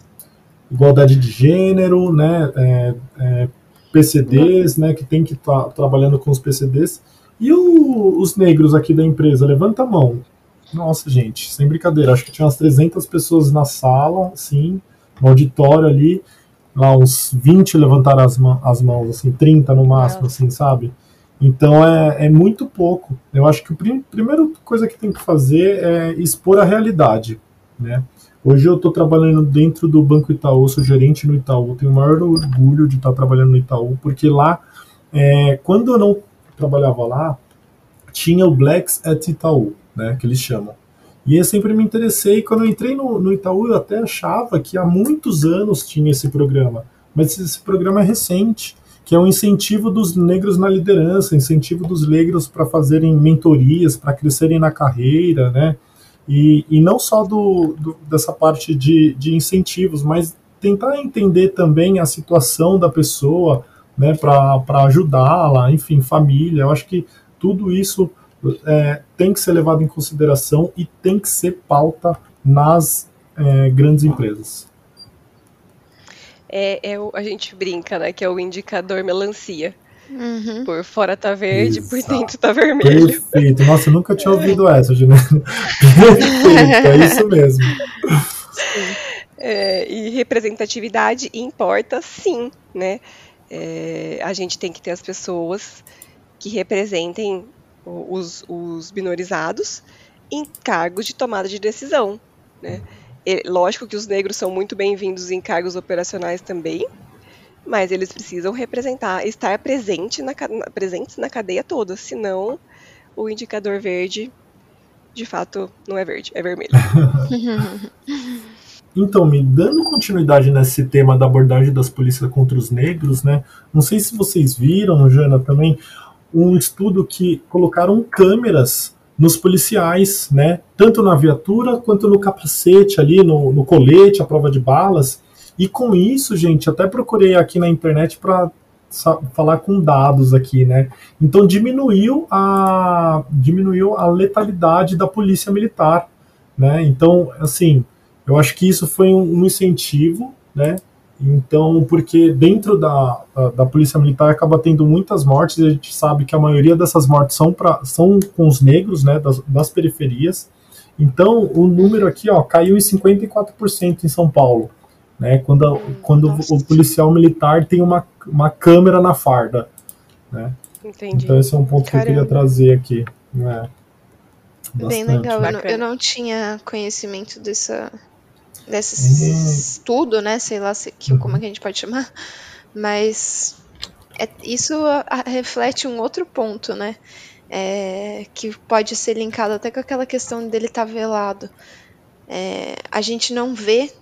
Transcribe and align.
igualdade 0.71 1.17
de 1.17 1.31
gênero, 1.31 2.13
né, 2.13 2.53
é, 2.57 2.95
é, 3.19 3.49
PCDs, 3.93 4.77
né, 4.77 4.93
que 4.93 5.05
tem 5.05 5.23
que 5.23 5.35
estar 5.35 5.65
tá 5.65 5.71
trabalhando 5.71 6.19
com 6.19 6.31
os 6.31 6.39
PCDs. 6.39 7.03
E 7.39 7.53
o, 7.53 8.19
os 8.19 8.37
negros 8.37 8.75
aqui 8.75 8.93
da 8.93 9.05
empresa, 9.05 9.47
levanta 9.47 9.83
a 9.83 9.87
mão. 9.87 10.21
Nossa, 10.73 11.09
gente, 11.09 11.53
sem 11.53 11.69
brincadeira, 11.69 12.13
acho 12.13 12.25
que 12.25 12.33
tinha 12.33 12.45
umas 12.45 12.57
300 12.57 13.07
pessoas 13.07 13.53
na 13.53 13.65
sala, 13.65 14.31
assim, 14.33 14.81
no 15.21 15.29
auditório 15.29 15.87
ali, 15.87 16.23
lá 16.75 16.97
uns 16.97 17.33
20 17.33 17.79
levantaram 17.79 18.25
as, 18.25 18.39
as 18.63 18.83
mãos, 18.83 19.11
assim, 19.11 19.31
30 19.33 19.75
no 19.75 19.85
máximo, 19.85 20.27
assim, 20.27 20.51
sabe? 20.51 20.93
Então 21.41 21.87
é, 21.87 22.27
é 22.27 22.29
muito 22.29 22.67
pouco. 22.67 23.17
Eu 23.33 23.47
acho 23.47 23.63
que 23.63 23.73
a 23.73 23.77
prim 23.77 24.01
primeira 24.01 24.47
coisa 24.65 24.87
que 24.87 24.99
tem 24.99 25.13
que 25.13 25.21
fazer 25.21 25.85
é 25.85 26.13
expor 26.15 26.59
a 26.59 26.65
realidade, 26.65 27.41
né? 27.79 28.03
Hoje 28.45 28.69
eu 28.69 28.77
estou 28.77 28.93
trabalhando 28.93 29.43
dentro 29.43 29.89
do 29.89 30.03
Banco 30.03 30.31
Itaú, 30.31 30.69
sou 30.69 30.85
gerente 30.85 31.27
no 31.27 31.35
Itaú, 31.35 31.75
tenho 31.77 31.91
o 31.91 31.95
maior 31.95 32.23
orgulho 32.23 32.87
de 32.87 32.97
estar 32.97 33.13
trabalhando 33.13 33.53
no 33.53 33.57
Itaú, 33.57 33.99
porque 34.03 34.29
lá, 34.29 34.61
é, 35.11 35.59
quando 35.63 35.93
eu 35.93 35.99
não 35.99 36.19
trabalhava 36.55 37.07
lá, 37.07 37.39
tinha 38.13 38.47
o 38.47 38.55
Blacks 38.55 39.01
at 39.05 39.27
Itaú, 39.29 39.73
né, 39.97 40.17
que 40.21 40.27
eles 40.27 40.39
chamam. 40.39 40.75
E 41.27 41.37
eu 41.37 41.45
sempre 41.45 41.73
me 41.73 41.83
interessei, 41.83 42.43
quando 42.43 42.65
eu 42.65 42.71
entrei 42.71 42.95
no, 42.95 43.19
no 43.19 43.33
Itaú, 43.33 43.69
eu 43.69 43.75
até 43.75 43.99
achava 43.99 44.61
que 44.61 44.77
há 44.77 44.85
muitos 44.85 45.45
anos 45.45 45.87
tinha 45.87 46.11
esse 46.11 46.29
programa, 46.29 46.85
mas 47.15 47.39
esse 47.39 47.59
programa 47.61 48.03
é 48.03 48.05
recente, 48.05 48.77
que 49.05 49.15
é 49.15 49.19
um 49.19 49.27
incentivo 49.27 49.91
dos 49.91 50.15
negros 50.15 50.59
na 50.59 50.69
liderança, 50.69 51.37
incentivo 51.37 51.87
dos 51.87 52.07
negros 52.07 52.47
para 52.47 52.67
fazerem 52.67 53.15
mentorias, 53.17 53.97
para 53.97 54.13
crescerem 54.13 54.59
na 54.59 54.71
carreira, 54.71 55.51
né, 55.51 55.77
e, 56.29 56.65
e 56.71 56.81
não 56.81 56.99
só 56.99 57.23
do, 57.25 57.75
do, 57.79 57.97
dessa 58.09 58.33
parte 58.33 58.75
de, 58.75 59.15
de 59.15 59.35
incentivos, 59.35 60.03
mas 60.03 60.37
tentar 60.61 60.99
entender 60.99 61.51
também 61.51 62.01
a 62.01 62.07
situação 62.07 62.79
da 62.79 62.89
pessoa, 62.89 63.65
né, 63.97 64.15
para 64.15 64.85
ajudá-la, 64.85 65.71
enfim, 65.71 66.01
família. 66.01 66.63
Eu 66.63 66.71
acho 66.71 66.87
que 66.87 67.07
tudo 67.39 67.71
isso 67.71 68.11
é, 68.67 69.03
tem 69.17 69.33
que 69.33 69.41
ser 69.41 69.53
levado 69.53 69.83
em 69.83 69.89
consideração 69.89 70.73
e 70.77 70.87
tem 71.03 71.19
que 71.19 71.29
ser 71.29 71.61
pauta 71.67 72.19
nas 72.45 73.09
é, 73.37 73.71
grandes 73.71 74.05
empresas. 74.05 74.69
É, 76.49 76.93
é 76.93 77.01
o, 77.01 77.11
a 77.15 77.23
gente 77.23 77.55
brinca, 77.55 77.99
né, 77.99 78.13
que 78.13 78.25
é 78.25 78.29
o 78.29 78.39
indicador 78.39 79.03
melancia. 79.03 79.75
Uhum. 80.11 80.65
Por 80.65 80.85
fora 80.85 81.17
tá 81.17 81.35
verde, 81.35 81.79
Exato. 81.79 81.89
por 81.89 82.09
dentro 82.09 82.39
tá 82.39 82.53
vermelho. 82.53 83.07
Perfeito. 83.07 83.65
Nossa, 83.65 83.89
eu 83.89 83.93
nunca 83.93 84.15
tinha 84.15 84.33
ouvido 84.33 84.69
essa, 84.69 84.95
Juliana. 84.95 85.23
Perfeito, 85.81 86.87
é 86.87 86.97
isso 87.07 87.27
mesmo. 87.27 87.65
É, 89.39 89.91
e 89.91 90.11
representatividade 90.11 91.31
importa 91.33 92.01
sim, 92.03 92.51
né? 92.73 93.01
É, 93.51 94.21
a 94.23 94.33
gente 94.33 94.59
tem 94.59 94.73
que 94.73 94.81
ter 94.81 94.91
as 94.91 95.03
pessoas 95.03 95.83
que 96.39 96.49
representem 96.51 97.45
os, 97.85 98.45
os 98.49 98.93
minorizados 98.93 99.83
em 100.31 100.45
cargos 100.45 101.07
de 101.07 101.15
tomada 101.15 101.49
de 101.49 101.59
decisão, 101.59 102.19
né? 102.63 102.81
É, 103.27 103.43
lógico 103.47 103.87
que 103.87 103.97
os 103.97 104.07
negros 104.07 104.37
são 104.37 104.51
muito 104.51 104.77
bem-vindos 104.77 105.31
em 105.31 105.41
cargos 105.41 105.77
operacionais 105.77 106.43
também, 106.43 106.87
mas 107.67 107.91
eles 107.91 108.13
precisam 108.13 108.53
representar, 108.53 109.27
estar 109.27 109.59
presente 109.59 110.21
na, 110.21 110.35
presentes 110.75 111.17
na 111.17 111.31
cadeia 111.31 111.65
toda, 111.65 111.97
senão 111.97 112.59
o 113.17 113.29
indicador 113.31 113.81
verde, 113.81 114.31
de 115.15 115.25
fato, 115.25 115.71
não 115.89 115.97
é 115.97 116.05
verde, 116.05 116.33
é 116.35 116.43
vermelho. 116.43 116.71
Então, 118.97 119.27
me 119.27 119.43
dando 119.43 119.83
continuidade 119.83 120.53
nesse 120.53 120.85
tema 120.85 121.19
da 121.19 121.27
abordagem 121.27 121.73
das 121.73 121.91
polícias 121.91 122.31
contra 122.31 122.57
os 122.57 122.71
negros, 122.71 123.25
né? 123.25 123.43
Não 123.73 123.83
sei 123.83 123.99
se 123.99 124.17
vocês 124.17 124.55
viram, 124.55 125.11
Jana, 125.11 125.41
também 125.41 125.77
um 126.35 126.57
estudo 126.57 127.05
que 127.05 127.43
colocaram 127.49 128.03
câmeras 128.03 128.95
nos 129.19 129.37
policiais, 129.37 130.29
né? 130.33 130.61
Tanto 130.77 131.03
na 131.03 131.15
viatura 131.15 131.77
quanto 131.77 132.09
no 132.09 132.19
capacete 132.19 133.01
ali, 133.01 133.23
no, 133.23 133.53
no 133.53 133.65
colete, 133.65 134.21
a 134.21 134.25
prova 134.25 134.51
de 134.51 134.59
balas. 134.59 135.23
E 135.59 135.69
com 135.69 135.95
isso, 135.95 136.37
gente, 136.37 136.69
até 136.69 136.87
procurei 136.87 137.35
aqui 137.37 137.59
na 137.59 137.69
internet 137.69 138.19
para 138.19 138.51
falar 139.33 139.59
com 139.59 139.81
dados 139.81 140.33
aqui, 140.33 140.65
né? 140.65 140.89
Então 141.21 141.47
diminuiu 141.47 142.27
a 142.31 143.25
diminuiu 143.31 143.97
a 143.97 144.07
letalidade 144.07 144.97
da 144.97 145.07
polícia 145.07 145.51
militar, 145.53 146.09
né? 146.57 146.83
Então, 146.83 147.31
assim, 147.41 147.85
eu 148.27 148.39
acho 148.39 148.55
que 148.55 148.69
isso 148.69 148.87
foi 148.87 149.13
um, 149.13 149.45
incentivo, 149.45 150.35
né? 150.55 150.77
Então, 151.21 151.85
porque 151.89 152.33
dentro 152.33 152.79
da, 152.79 153.23
da, 153.35 153.51
da, 153.51 153.67
polícia 153.67 153.99
militar 154.01 154.31
acaba 154.31 154.59
tendo 154.59 154.85
muitas 154.85 155.25
mortes, 155.25 155.59
e 155.59 155.67
a 155.67 155.71
gente 155.71 155.95
sabe 155.95 156.25
que 156.25 156.35
a 156.35 156.39
maioria 156.39 156.75
dessas 156.77 157.07
mortes 157.07 157.37
são, 157.37 157.53
pra, 157.53 157.81
são 157.85 158.19
com 158.37 158.49
os 158.49 158.61
negros, 158.61 159.05
né, 159.05 159.19
das, 159.21 159.41
das 159.47 159.71
periferias. 159.71 160.51
Então, 160.99 161.51
o 161.55 161.67
número 161.67 162.07
aqui 162.07 162.29
ó, 162.29 162.43
caiu 162.43 162.77
em 162.77 162.81
54% 162.81 164.05
em 164.05 164.09
São 164.09 164.29
Paulo 164.29 164.71
né? 165.19 165.39
Quando, 165.39 165.81
quando 166.03 166.37
o 166.51 166.65
policial 166.65 167.11
militar 167.11 167.65
tem 167.65 167.81
uma, 167.81 168.07
uma 168.27 168.51
câmera 168.51 169.01
na 169.01 169.15
farda, 169.15 169.69
né? 170.31 170.53
Entendi. 170.85 171.25
Então 171.25 171.39
esse 171.39 171.55
é 171.55 171.59
um 171.59 171.65
ponto 171.65 171.91
Caramba. 171.91 172.05
que 172.05 172.11
eu 172.11 172.15
queria 172.15 172.29
trazer 172.29 172.75
aqui, 172.75 173.05
né? 173.33 173.69
Bem 174.75 175.05
legal, 175.05 175.43
eu 175.43 175.53
não, 175.53 175.61
eu 175.61 175.79
não, 175.79 175.97
tinha 175.97 176.61
conhecimento 176.65 177.39
dessa, 177.39 177.93
desse 178.67 179.31
uhum. 179.31 179.47
estudo, 179.47 180.21
né? 180.21 180.39
Sei 180.39 180.61
lá 180.61 180.75
se, 180.75 180.91
que, 180.93 181.17
como 181.19 181.37
é 181.37 181.41
que 181.41 181.45
a 181.47 181.49
gente 181.49 181.61
pode 181.61 181.79
chamar, 181.79 182.13
mas 182.75 183.57
é, 184.19 184.29
isso 184.43 184.75
reflete 185.27 185.87
um 185.87 185.99
outro 185.99 186.25
ponto, 186.27 186.75
né? 186.75 186.97
É, 187.51 188.27
que 188.35 188.57
pode 188.57 188.97
ser 188.97 189.15
linkado 189.15 189.55
até 189.55 189.71
com 189.71 189.79
aquela 189.79 190.07
questão 190.07 190.49
dele 190.49 190.67
estar 190.67 190.87
tá 190.87 190.93
velado. 190.93 191.49
É, 192.27 192.77
a 192.91 193.01
gente 193.01 193.35
não 193.35 193.55
vê 193.55 193.93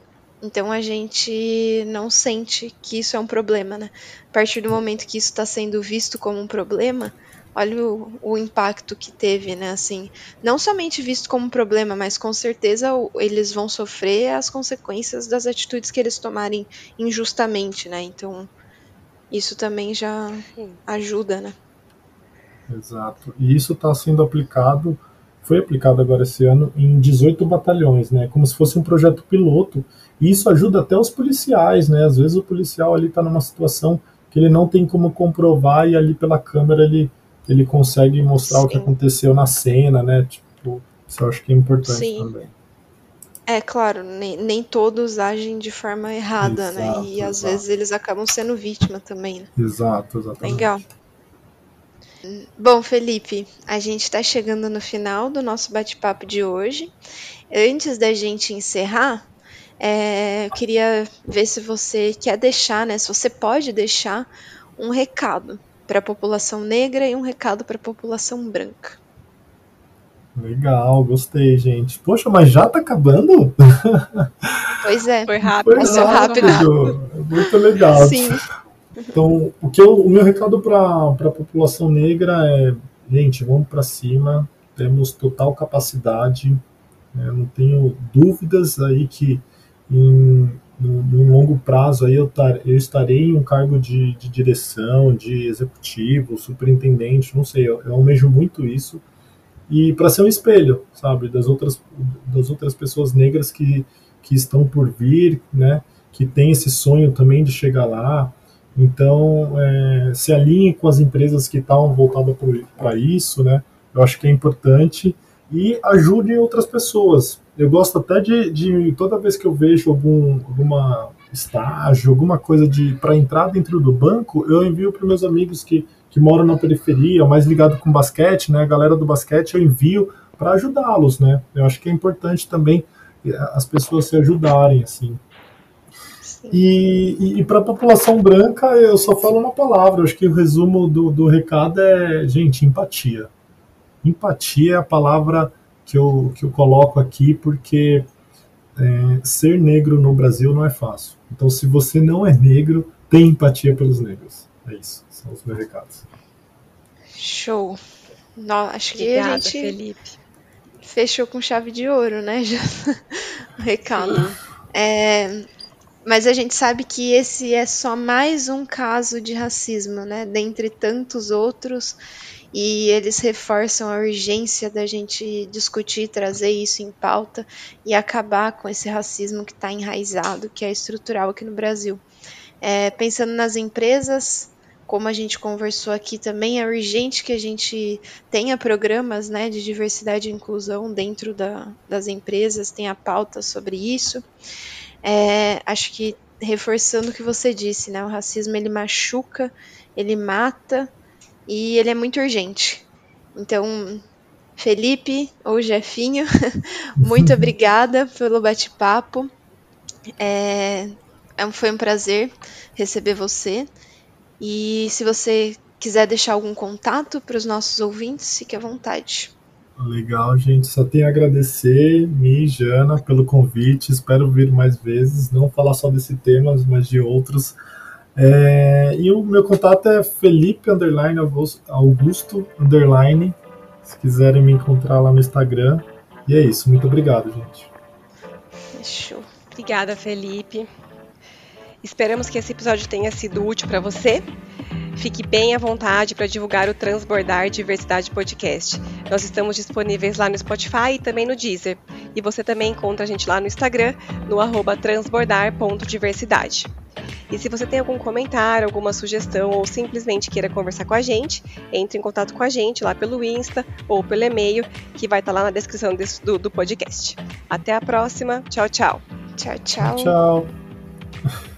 então 0.43 0.73
a 0.73 0.81
gente 0.81 1.85
não 1.87 2.11
sente 2.11 2.75
que 2.83 2.99
isso 2.99 3.17
é 3.17 3.21
um 3.21 3.27
problema, 3.27 3.79
né? 3.79 3.91
A 4.29 4.33
partir 4.33 4.61
do 4.61 4.69
momento 4.69 5.07
que 5.07 5.17
isso 5.17 5.29
está 5.29 5.47
sendo 5.47 5.81
visto 5.81 6.19
como 6.19 6.41
um 6.41 6.49
problema, 6.49 7.15
olha 7.55 7.85
o, 7.85 8.13
o, 8.23 8.39
impacto 8.39 8.97
que 8.97 9.13
teve, 9.13 9.55
né? 9.55 9.71
Assim, 9.71 10.11
não 10.43 10.59
somente 10.59 11.03
visto 11.03 11.29
como 11.29 11.51
problema, 11.51 11.95
mas 11.95 12.17
com 12.17 12.33
certeza 12.33 12.91
eles 13.17 13.53
vão 13.53 13.69
sofrer 13.69 14.35
as 14.35 14.49
consequências 14.49 15.27
das 15.27 15.47
atitudes 15.47 15.91
que 15.91 16.01
eles 16.01 16.19
tomarem 16.19 16.67
injustamente, 16.99 17.89
né? 17.89 18.03
Então 18.03 18.49
isso 19.31 19.57
também 19.57 19.95
já 19.95 20.31
ajuda, 20.87 21.41
né? 21.41 21.55
Exato. 22.75 23.35
E 23.39 23.55
isso 23.55 23.73
está 23.73 23.95
sendo 23.95 24.23
aplicado, 24.23 24.99
foi 25.43 25.59
aplicado 25.59 26.01
agora 26.01 26.23
esse 26.23 26.45
ano 26.45 26.73
em 26.77 27.01
18 27.01 27.45
batalhões, 27.45 28.11
né? 28.11 28.29
Como 28.29 28.47
se 28.47 28.55
fosse 28.55 28.79
um 28.79 28.83
projeto 28.83 29.25
piloto 29.25 29.85
e 30.21 30.31
isso 30.31 30.49
ajuda 30.49 30.81
até 30.81 30.97
os 30.97 31.11
policiais, 31.11 31.89
né? 31.89 32.05
Às 32.05 32.17
vezes 32.17 32.37
o 32.37 32.43
policial 32.43 32.95
ali 32.95 33.09
está 33.09 33.23
numa 33.23 33.41
situação 33.41 34.01
que 34.31 34.39
ele 34.39 34.49
não 34.49 34.67
tem 34.67 34.87
como 34.87 35.11
comprovar 35.11 35.89
e 35.89 35.95
ali 35.95 36.15
pela 36.15 36.39
câmera 36.39 36.85
ele, 36.85 37.11
ele 37.49 37.67
consegue 37.67 38.23
mostrar 38.23 38.61
Sim. 38.61 38.65
o 38.65 38.69
que 38.69 38.77
aconteceu 38.77 39.35
na 39.35 39.47
cena, 39.47 40.03
né? 40.03 40.27
Tipo, 40.29 40.81
isso 41.09 41.23
eu 41.23 41.29
acho 41.29 41.43
que 41.43 41.53
é 41.53 41.57
importante 41.57 41.99
Sim. 41.99 42.19
também. 42.19 42.49
É 43.45 43.61
claro, 43.61 44.05
nem, 44.05 44.37
nem 44.37 44.63
todos 44.63 45.19
agem 45.19 45.59
de 45.59 45.71
forma 45.71 46.15
errada, 46.15 46.71
né? 46.71 46.85
exato, 46.85 47.03
né? 47.03 47.09
E 47.09 47.23
às 47.23 47.43
vezes 47.43 47.69
eles 47.69 47.91
acabam 47.91 48.25
sendo 48.25 48.57
vítima 48.57 49.01
também. 49.01 49.41
Né? 49.41 49.47
Exato, 49.59 50.19
exatamente. 50.19 50.53
Legal. 50.53 50.81
Bom, 52.57 52.81
Felipe, 52.83 53.49
a 53.67 53.81
gente 53.81 54.05
está 54.05 54.23
chegando 54.23 54.71
no 54.71 54.81
final 54.81 55.29
do 55.29 55.43
nosso 55.43 55.73
bate-papo 55.73 56.25
de 56.25 56.45
hoje. 56.45 56.93
Antes 57.53 57.99
da 57.99 58.15
gente 58.15 58.55
encerrar, 58.55 59.27
é, 59.79 60.47
eu 60.47 60.51
queria 60.53 61.09
ver 61.27 61.45
se 61.45 61.61
você 61.61 62.15
quer 62.15 62.37
deixar, 62.37 62.87
né? 62.87 62.97
Se 62.97 63.09
você 63.09 63.29
pode 63.29 63.73
deixar 63.73 64.31
um 64.79 64.91
recado 64.91 65.59
para 65.87 65.99
a 65.99 66.03
população 66.03 66.61
negra 66.61 67.09
e 67.09 67.15
um 67.15 67.21
recado 67.21 67.65
para 67.65 67.77
a 67.77 67.79
população 67.79 68.49
branca. 68.49 69.03
Legal, 70.41 71.05
gostei, 71.05 71.59
gente. 71.59 71.99
Poxa, 71.99 72.31
mas 72.31 72.51
já 72.51 72.69
tá 72.69 72.79
acabando? 72.79 73.55
Pois 74.83 75.07
é. 75.07 75.25
Foi 75.25 75.39
rápido. 75.39 75.87
Foi 75.87 76.05
rápido. 76.05 76.47
rápido. 76.49 77.11
Muito 77.31 77.57
legal. 77.57 78.09
Sim. 78.09 78.31
Então, 78.97 79.53
o, 79.61 79.71
que 79.71 79.81
eu, 79.81 79.95
o 79.95 80.11
meu 80.11 80.25
recado 80.25 80.61
para 80.61 80.79
a 81.11 81.31
população 81.31 81.89
negra 81.89 82.47
é, 82.47 82.75
gente, 83.11 83.45
vamos 83.45 83.69
para 83.69 83.83
cima, 83.83 84.49
temos 84.77 85.13
total 85.13 85.55
capacidade, 85.55 86.51
né, 87.15 87.31
não 87.31 87.45
tenho 87.47 87.97
dúvidas 88.13 88.81
aí 88.81 89.07
que 89.07 89.41
em 89.91 90.51
num 90.83 91.31
longo 91.31 91.59
prazo 91.59 92.07
aí 92.07 92.15
eu, 92.15 92.29
tar, 92.29 92.61
eu 92.67 92.77
estarei 92.77 93.31
em 93.31 93.37
um 93.37 93.43
cargo 93.43 93.79
de, 93.79 94.15
de 94.17 94.29
direção, 94.29 95.15
de 95.15 95.47
executivo, 95.47 96.37
superintendente, 96.37 97.37
não 97.37 97.45
sei, 97.45 97.69
eu, 97.69 97.81
eu 97.83 97.95
almejo 97.95 98.29
muito 98.29 98.67
isso 98.67 99.01
e 99.71 99.93
para 99.93 100.11
ser 100.11 100.23
um 100.23 100.27
espelho, 100.27 100.85
sabe, 100.93 101.29
das 101.29 101.47
outras 101.47 101.83
das 102.27 102.51
outras 102.51 102.75
pessoas 102.75 103.15
negras 103.15 103.51
que, 103.51 103.87
que 104.23 104.35
estão 104.35 104.67
por 104.67 104.91
vir, 104.91 105.41
né? 105.53 105.83
que 106.13 106.27
tem 106.27 106.51
esse 106.51 106.71
sonho 106.71 107.11
também 107.11 107.43
de 107.43 107.51
chegar 107.51 107.87
lá. 107.87 108.33
Então, 108.77 109.59
é, 109.59 110.13
se 110.15 110.33
alinhe 110.33 110.75
com 110.75 110.87
as 110.87 111.01
empresas 111.01 111.49
que 111.49 111.59
estão 111.59 111.93
voltadas 111.95 112.37
para 112.77 112.95
isso, 112.97 113.43
né? 113.43 113.63
Eu 113.95 114.03
acho 114.03 114.21
que 114.21 114.27
é 114.27 114.31
importante 114.31 115.17
e 115.53 115.79
ajude 115.85 116.37
outras 116.39 116.67
pessoas. 116.67 117.41
Eu 117.57 117.69
gosto 117.69 117.99
até 117.99 118.21
de, 118.21 118.51
de 118.51 118.93
toda 118.93 119.19
vez 119.19 119.37
que 119.37 119.47
eu 119.47 119.53
vejo 119.53 119.91
algum 119.91 120.41
alguma 120.49 121.11
estágio, 121.33 122.11
alguma 122.11 122.39
coisa 122.39 122.69
de 122.69 122.95
para 122.95 123.17
entrar 123.17 123.49
dentro 123.49 123.81
do 123.81 123.93
banco, 123.93 124.45
eu 124.51 124.65
envio 124.65 124.93
para 124.93 125.07
meus 125.07 125.25
amigos 125.25 125.65
que, 125.65 125.87
que 126.11 126.21
moram 126.21 126.45
na 126.45 126.59
periferia, 126.59 127.25
mais 127.25 127.47
ligado 127.47 127.79
com 127.79 127.91
basquete, 127.91 128.53
né? 128.53 128.63
A 128.63 128.67
galera 128.67 128.97
do 128.97 129.07
basquete 129.07 129.55
eu 129.55 129.63
envio 129.63 130.11
para 130.39 130.53
ajudá-los, 130.53 131.19
né? 131.19 131.43
Eu 131.55 131.65
acho 131.65 131.81
que 131.81 131.89
é 131.89 131.93
importante 131.93 132.49
também 132.49 132.85
eh, 133.25 133.37
as 133.55 133.65
pessoas 133.65 134.07
se 134.07 134.17
ajudarem 134.17 134.83
assim. 134.83 135.19
E, 136.53 137.17
e, 137.19 137.41
e 137.41 137.45
para 137.45 137.59
a 137.59 137.63
população 137.63 138.21
branca, 138.21 138.67
eu 138.77 138.99
só 138.99 139.17
falo 139.17 139.39
uma 139.39 139.53
palavra. 139.53 140.01
Eu 140.01 140.05
acho 140.05 140.17
que 140.17 140.27
o 140.27 140.35
resumo 140.35 140.89
do, 140.89 141.11
do 141.11 141.29
recado 141.29 141.81
é, 141.81 142.27
gente, 142.27 142.67
empatia. 142.67 143.29
Empatia 144.05 144.75
é 144.75 144.77
a 144.77 144.83
palavra 144.83 145.53
que 145.85 145.97
eu, 145.97 146.33
que 146.35 146.45
eu 146.45 146.51
coloco 146.51 146.99
aqui, 146.99 147.35
porque 147.35 148.05
é, 148.79 149.21
ser 149.25 149.61
negro 149.61 150.01
no 150.01 150.13
Brasil 150.15 150.55
não 150.55 150.65
é 150.65 150.71
fácil. 150.71 151.17
Então, 151.31 151.49
se 151.49 151.67
você 151.67 152.01
não 152.01 152.27
é 152.27 152.33
negro, 152.33 152.93
tem 153.09 153.29
empatia 153.29 153.75
pelos 153.75 154.01
negros. 154.01 154.49
É 154.67 154.75
isso, 154.75 155.05
são 155.11 155.33
os 155.33 155.45
meus 155.45 155.59
recados. 155.59 156.05
Show. 157.15 157.79
No, 158.37 158.55
acho 158.55 158.95
que 158.95 159.03
Obrigada, 159.03 159.35
a 159.35 159.39
gente 159.39 159.61
Felipe. 159.61 160.11
fechou 160.81 161.27
com 161.27 161.41
chave 161.41 161.71
de 161.71 161.89
ouro, 161.89 162.23
né? 162.23 162.43
Já, 162.45 162.61
o 163.59 163.63
recado. 163.63 164.15
É, 164.73 165.45
mas 166.05 166.27
a 166.27 166.33
gente 166.33 166.55
sabe 166.55 166.85
que 166.85 167.13
esse 167.13 167.55
é 167.55 167.67
só 167.67 167.95
mais 167.95 168.49
um 168.49 168.65
caso 168.65 169.21
de 169.21 169.35
racismo, 169.35 170.05
né? 170.05 170.25
Dentre 170.25 170.71
tantos 170.71 171.31
outros 171.31 171.97
e 172.53 172.91
eles 172.91 173.19
reforçam 173.19 173.89
a 173.89 173.99
urgência 173.99 174.69
da 174.69 174.85
gente 174.85 175.47
discutir, 175.47 176.09
trazer 176.09 176.51
isso 176.51 176.83
em 176.83 176.93
pauta 176.93 177.47
e 177.85 177.95
acabar 177.95 178.53
com 178.53 178.69
esse 178.69 178.89
racismo 178.89 179.45
que 179.45 179.53
está 179.53 179.73
enraizado, 179.73 180.51
que 180.51 180.65
é 180.65 180.71
estrutural 180.71 181.31
aqui 181.31 181.45
no 181.45 181.53
Brasil. 181.53 181.99
É, 182.61 182.91
pensando 182.91 183.33
nas 183.33 183.57
empresas, 183.57 184.51
como 184.87 185.09
a 185.09 185.13
gente 185.13 185.39
conversou 185.39 185.93
aqui 185.93 186.19
também, 186.19 186.61
é 186.61 186.67
urgente 186.67 187.25
que 187.25 187.33
a 187.33 187.39
gente 187.39 187.99
tenha 188.31 188.59
programas 188.59 189.31
né, 189.31 189.49
de 189.49 189.65
diversidade 189.65 190.29
e 190.29 190.33
inclusão 190.33 190.93
dentro 190.93 191.33
da, 191.33 191.73
das 191.89 192.07
empresas, 192.07 192.71
tenha 192.71 192.95
pauta 192.95 193.41
sobre 193.41 193.77
isso. 193.77 194.23
É, 195.03 195.63
acho 195.65 195.93
que 195.93 196.15
reforçando 196.41 197.11
o 197.11 197.13
que 197.13 197.23
você 197.23 197.55
disse, 197.55 197.91
né, 197.91 198.05
o 198.05 198.09
racismo 198.09 198.55
ele 198.55 198.69
machuca, 198.69 199.51
ele 199.97 200.15
mata, 200.15 200.93
e 201.47 201.79
ele 201.79 201.91
é 201.91 201.95
muito 201.95 202.21
urgente. 202.21 202.85
Então, 203.37 204.01
Felipe 204.55 205.31
ou 205.45 205.61
Jefinho, 205.61 206.25
muito 206.97 207.33
obrigada 207.35 208.07
pelo 208.07 208.41
bate-papo. 208.41 209.31
É, 210.19 210.89
é 211.37 211.53
foi 211.53 211.71
um 211.71 211.77
prazer 211.77 212.31
receber 212.75 213.15
você. 213.15 213.67
E 214.41 214.89
se 214.91 215.05
você 215.05 215.57
quiser 215.79 216.07
deixar 216.07 216.35
algum 216.35 216.55
contato 216.55 217.21
para 217.21 217.37
os 217.37 217.45
nossos 217.45 217.81
ouvintes, 217.81 218.39
fique 218.39 218.55
à 218.55 218.59
vontade. 218.59 219.31
Legal, 219.79 220.37
gente. 220.37 220.67
Só 220.67 220.85
tenho 220.85 221.07
a 221.07 221.09
agradecer, 221.09 222.07
Mi, 222.07 222.47
Jana, 222.47 223.01
pelo 223.01 223.25
convite. 223.25 223.91
Espero 223.91 224.31
vir 224.31 224.53
mais 224.53 224.77
vezes, 224.77 225.31
não 225.31 225.51
falar 225.51 225.75
só 225.75 225.91
desse 225.91 226.15
tema, 226.17 226.55
mas 226.69 226.89
de 226.89 227.01
outros. 227.01 227.57
É, 228.17 228.95
e 228.99 229.11
o 229.11 229.23
meu 229.23 229.43
contato 229.43 229.89
é 229.89 230.03
Felipe 230.03 230.71
underline 230.71 231.19
Augusto, 231.69 232.47
underline. 232.59 233.35
Se 233.83 233.99
quiserem 233.99 234.43
me 234.43 234.53
encontrar 234.53 235.01
lá 235.01 235.13
no 235.13 235.19
Instagram. 235.19 235.81
E 236.29 236.35
é 236.35 236.41
isso. 236.41 236.69
Muito 236.69 236.87
obrigado, 236.87 237.33
gente. 237.33 237.67
Fechou. 238.51 239.23
Obrigada, 239.51 239.97
Felipe. 239.97 240.67
Esperamos 241.83 242.31
que 242.31 242.39
esse 242.39 242.53
episódio 242.53 242.89
tenha 242.89 243.11
sido 243.11 243.45
útil 243.45 243.67
para 243.67 243.81
você. 243.81 244.23
Fique 244.97 245.27
bem 245.27 245.55
à 245.55 245.59
vontade 245.59 246.15
para 246.15 246.27
divulgar 246.27 246.69
o 246.69 246.75
Transbordar 246.75 247.51
Diversidade 247.51 248.11
Podcast. 248.11 248.81
Nós 249.11 249.25
estamos 249.25 249.57
disponíveis 249.57 250.17
lá 250.17 250.29
no 250.29 250.39
Spotify 250.39 250.93
e 250.95 250.99
também 250.99 251.27
no 251.27 251.35
Deezer. 251.35 251.77
E 252.15 252.21
você 252.21 252.45
também 252.45 252.71
encontra 252.71 253.05
a 253.05 253.07
gente 253.07 253.29
lá 253.29 253.41
no 253.41 253.49
Instagram, 253.49 253.95
no 254.29 254.39
arroba 254.41 254.77
transbordar.diversidade. 254.77 256.67
E 257.33 257.39
se 257.39 257.49
você 257.49 257.67
tem 257.67 257.79
algum 257.79 257.99
comentário, 257.99 258.67
alguma 258.67 258.93
sugestão 258.93 259.51
ou 259.51 259.67
simplesmente 259.67 260.31
queira 260.31 260.51
conversar 260.51 260.85
com 260.85 260.93
a 260.93 261.01
gente, 261.01 261.43
entre 261.73 261.99
em 261.99 262.03
contato 262.03 262.35
com 262.35 262.43
a 262.43 262.51
gente 262.51 262.85
lá 262.85 262.95
pelo 262.95 263.25
Insta 263.25 263.65
ou 263.89 264.05
pelo 264.05 264.23
e-mail, 264.23 264.65
que 264.95 265.09
vai 265.09 265.21
estar 265.21 265.33
lá 265.33 265.43
na 265.43 265.51
descrição 265.51 265.95
desse, 265.95 266.23
do, 266.23 266.39
do 266.39 266.51
podcast. 266.51 267.17
Até 267.49 267.75
a 267.75 267.81
próxima. 267.81 268.43
Tchau, 268.51 268.69
tchau. 268.69 269.01
Tchau, 269.35 269.59
tchau. 269.65 269.97
Tchau. 269.97 270.47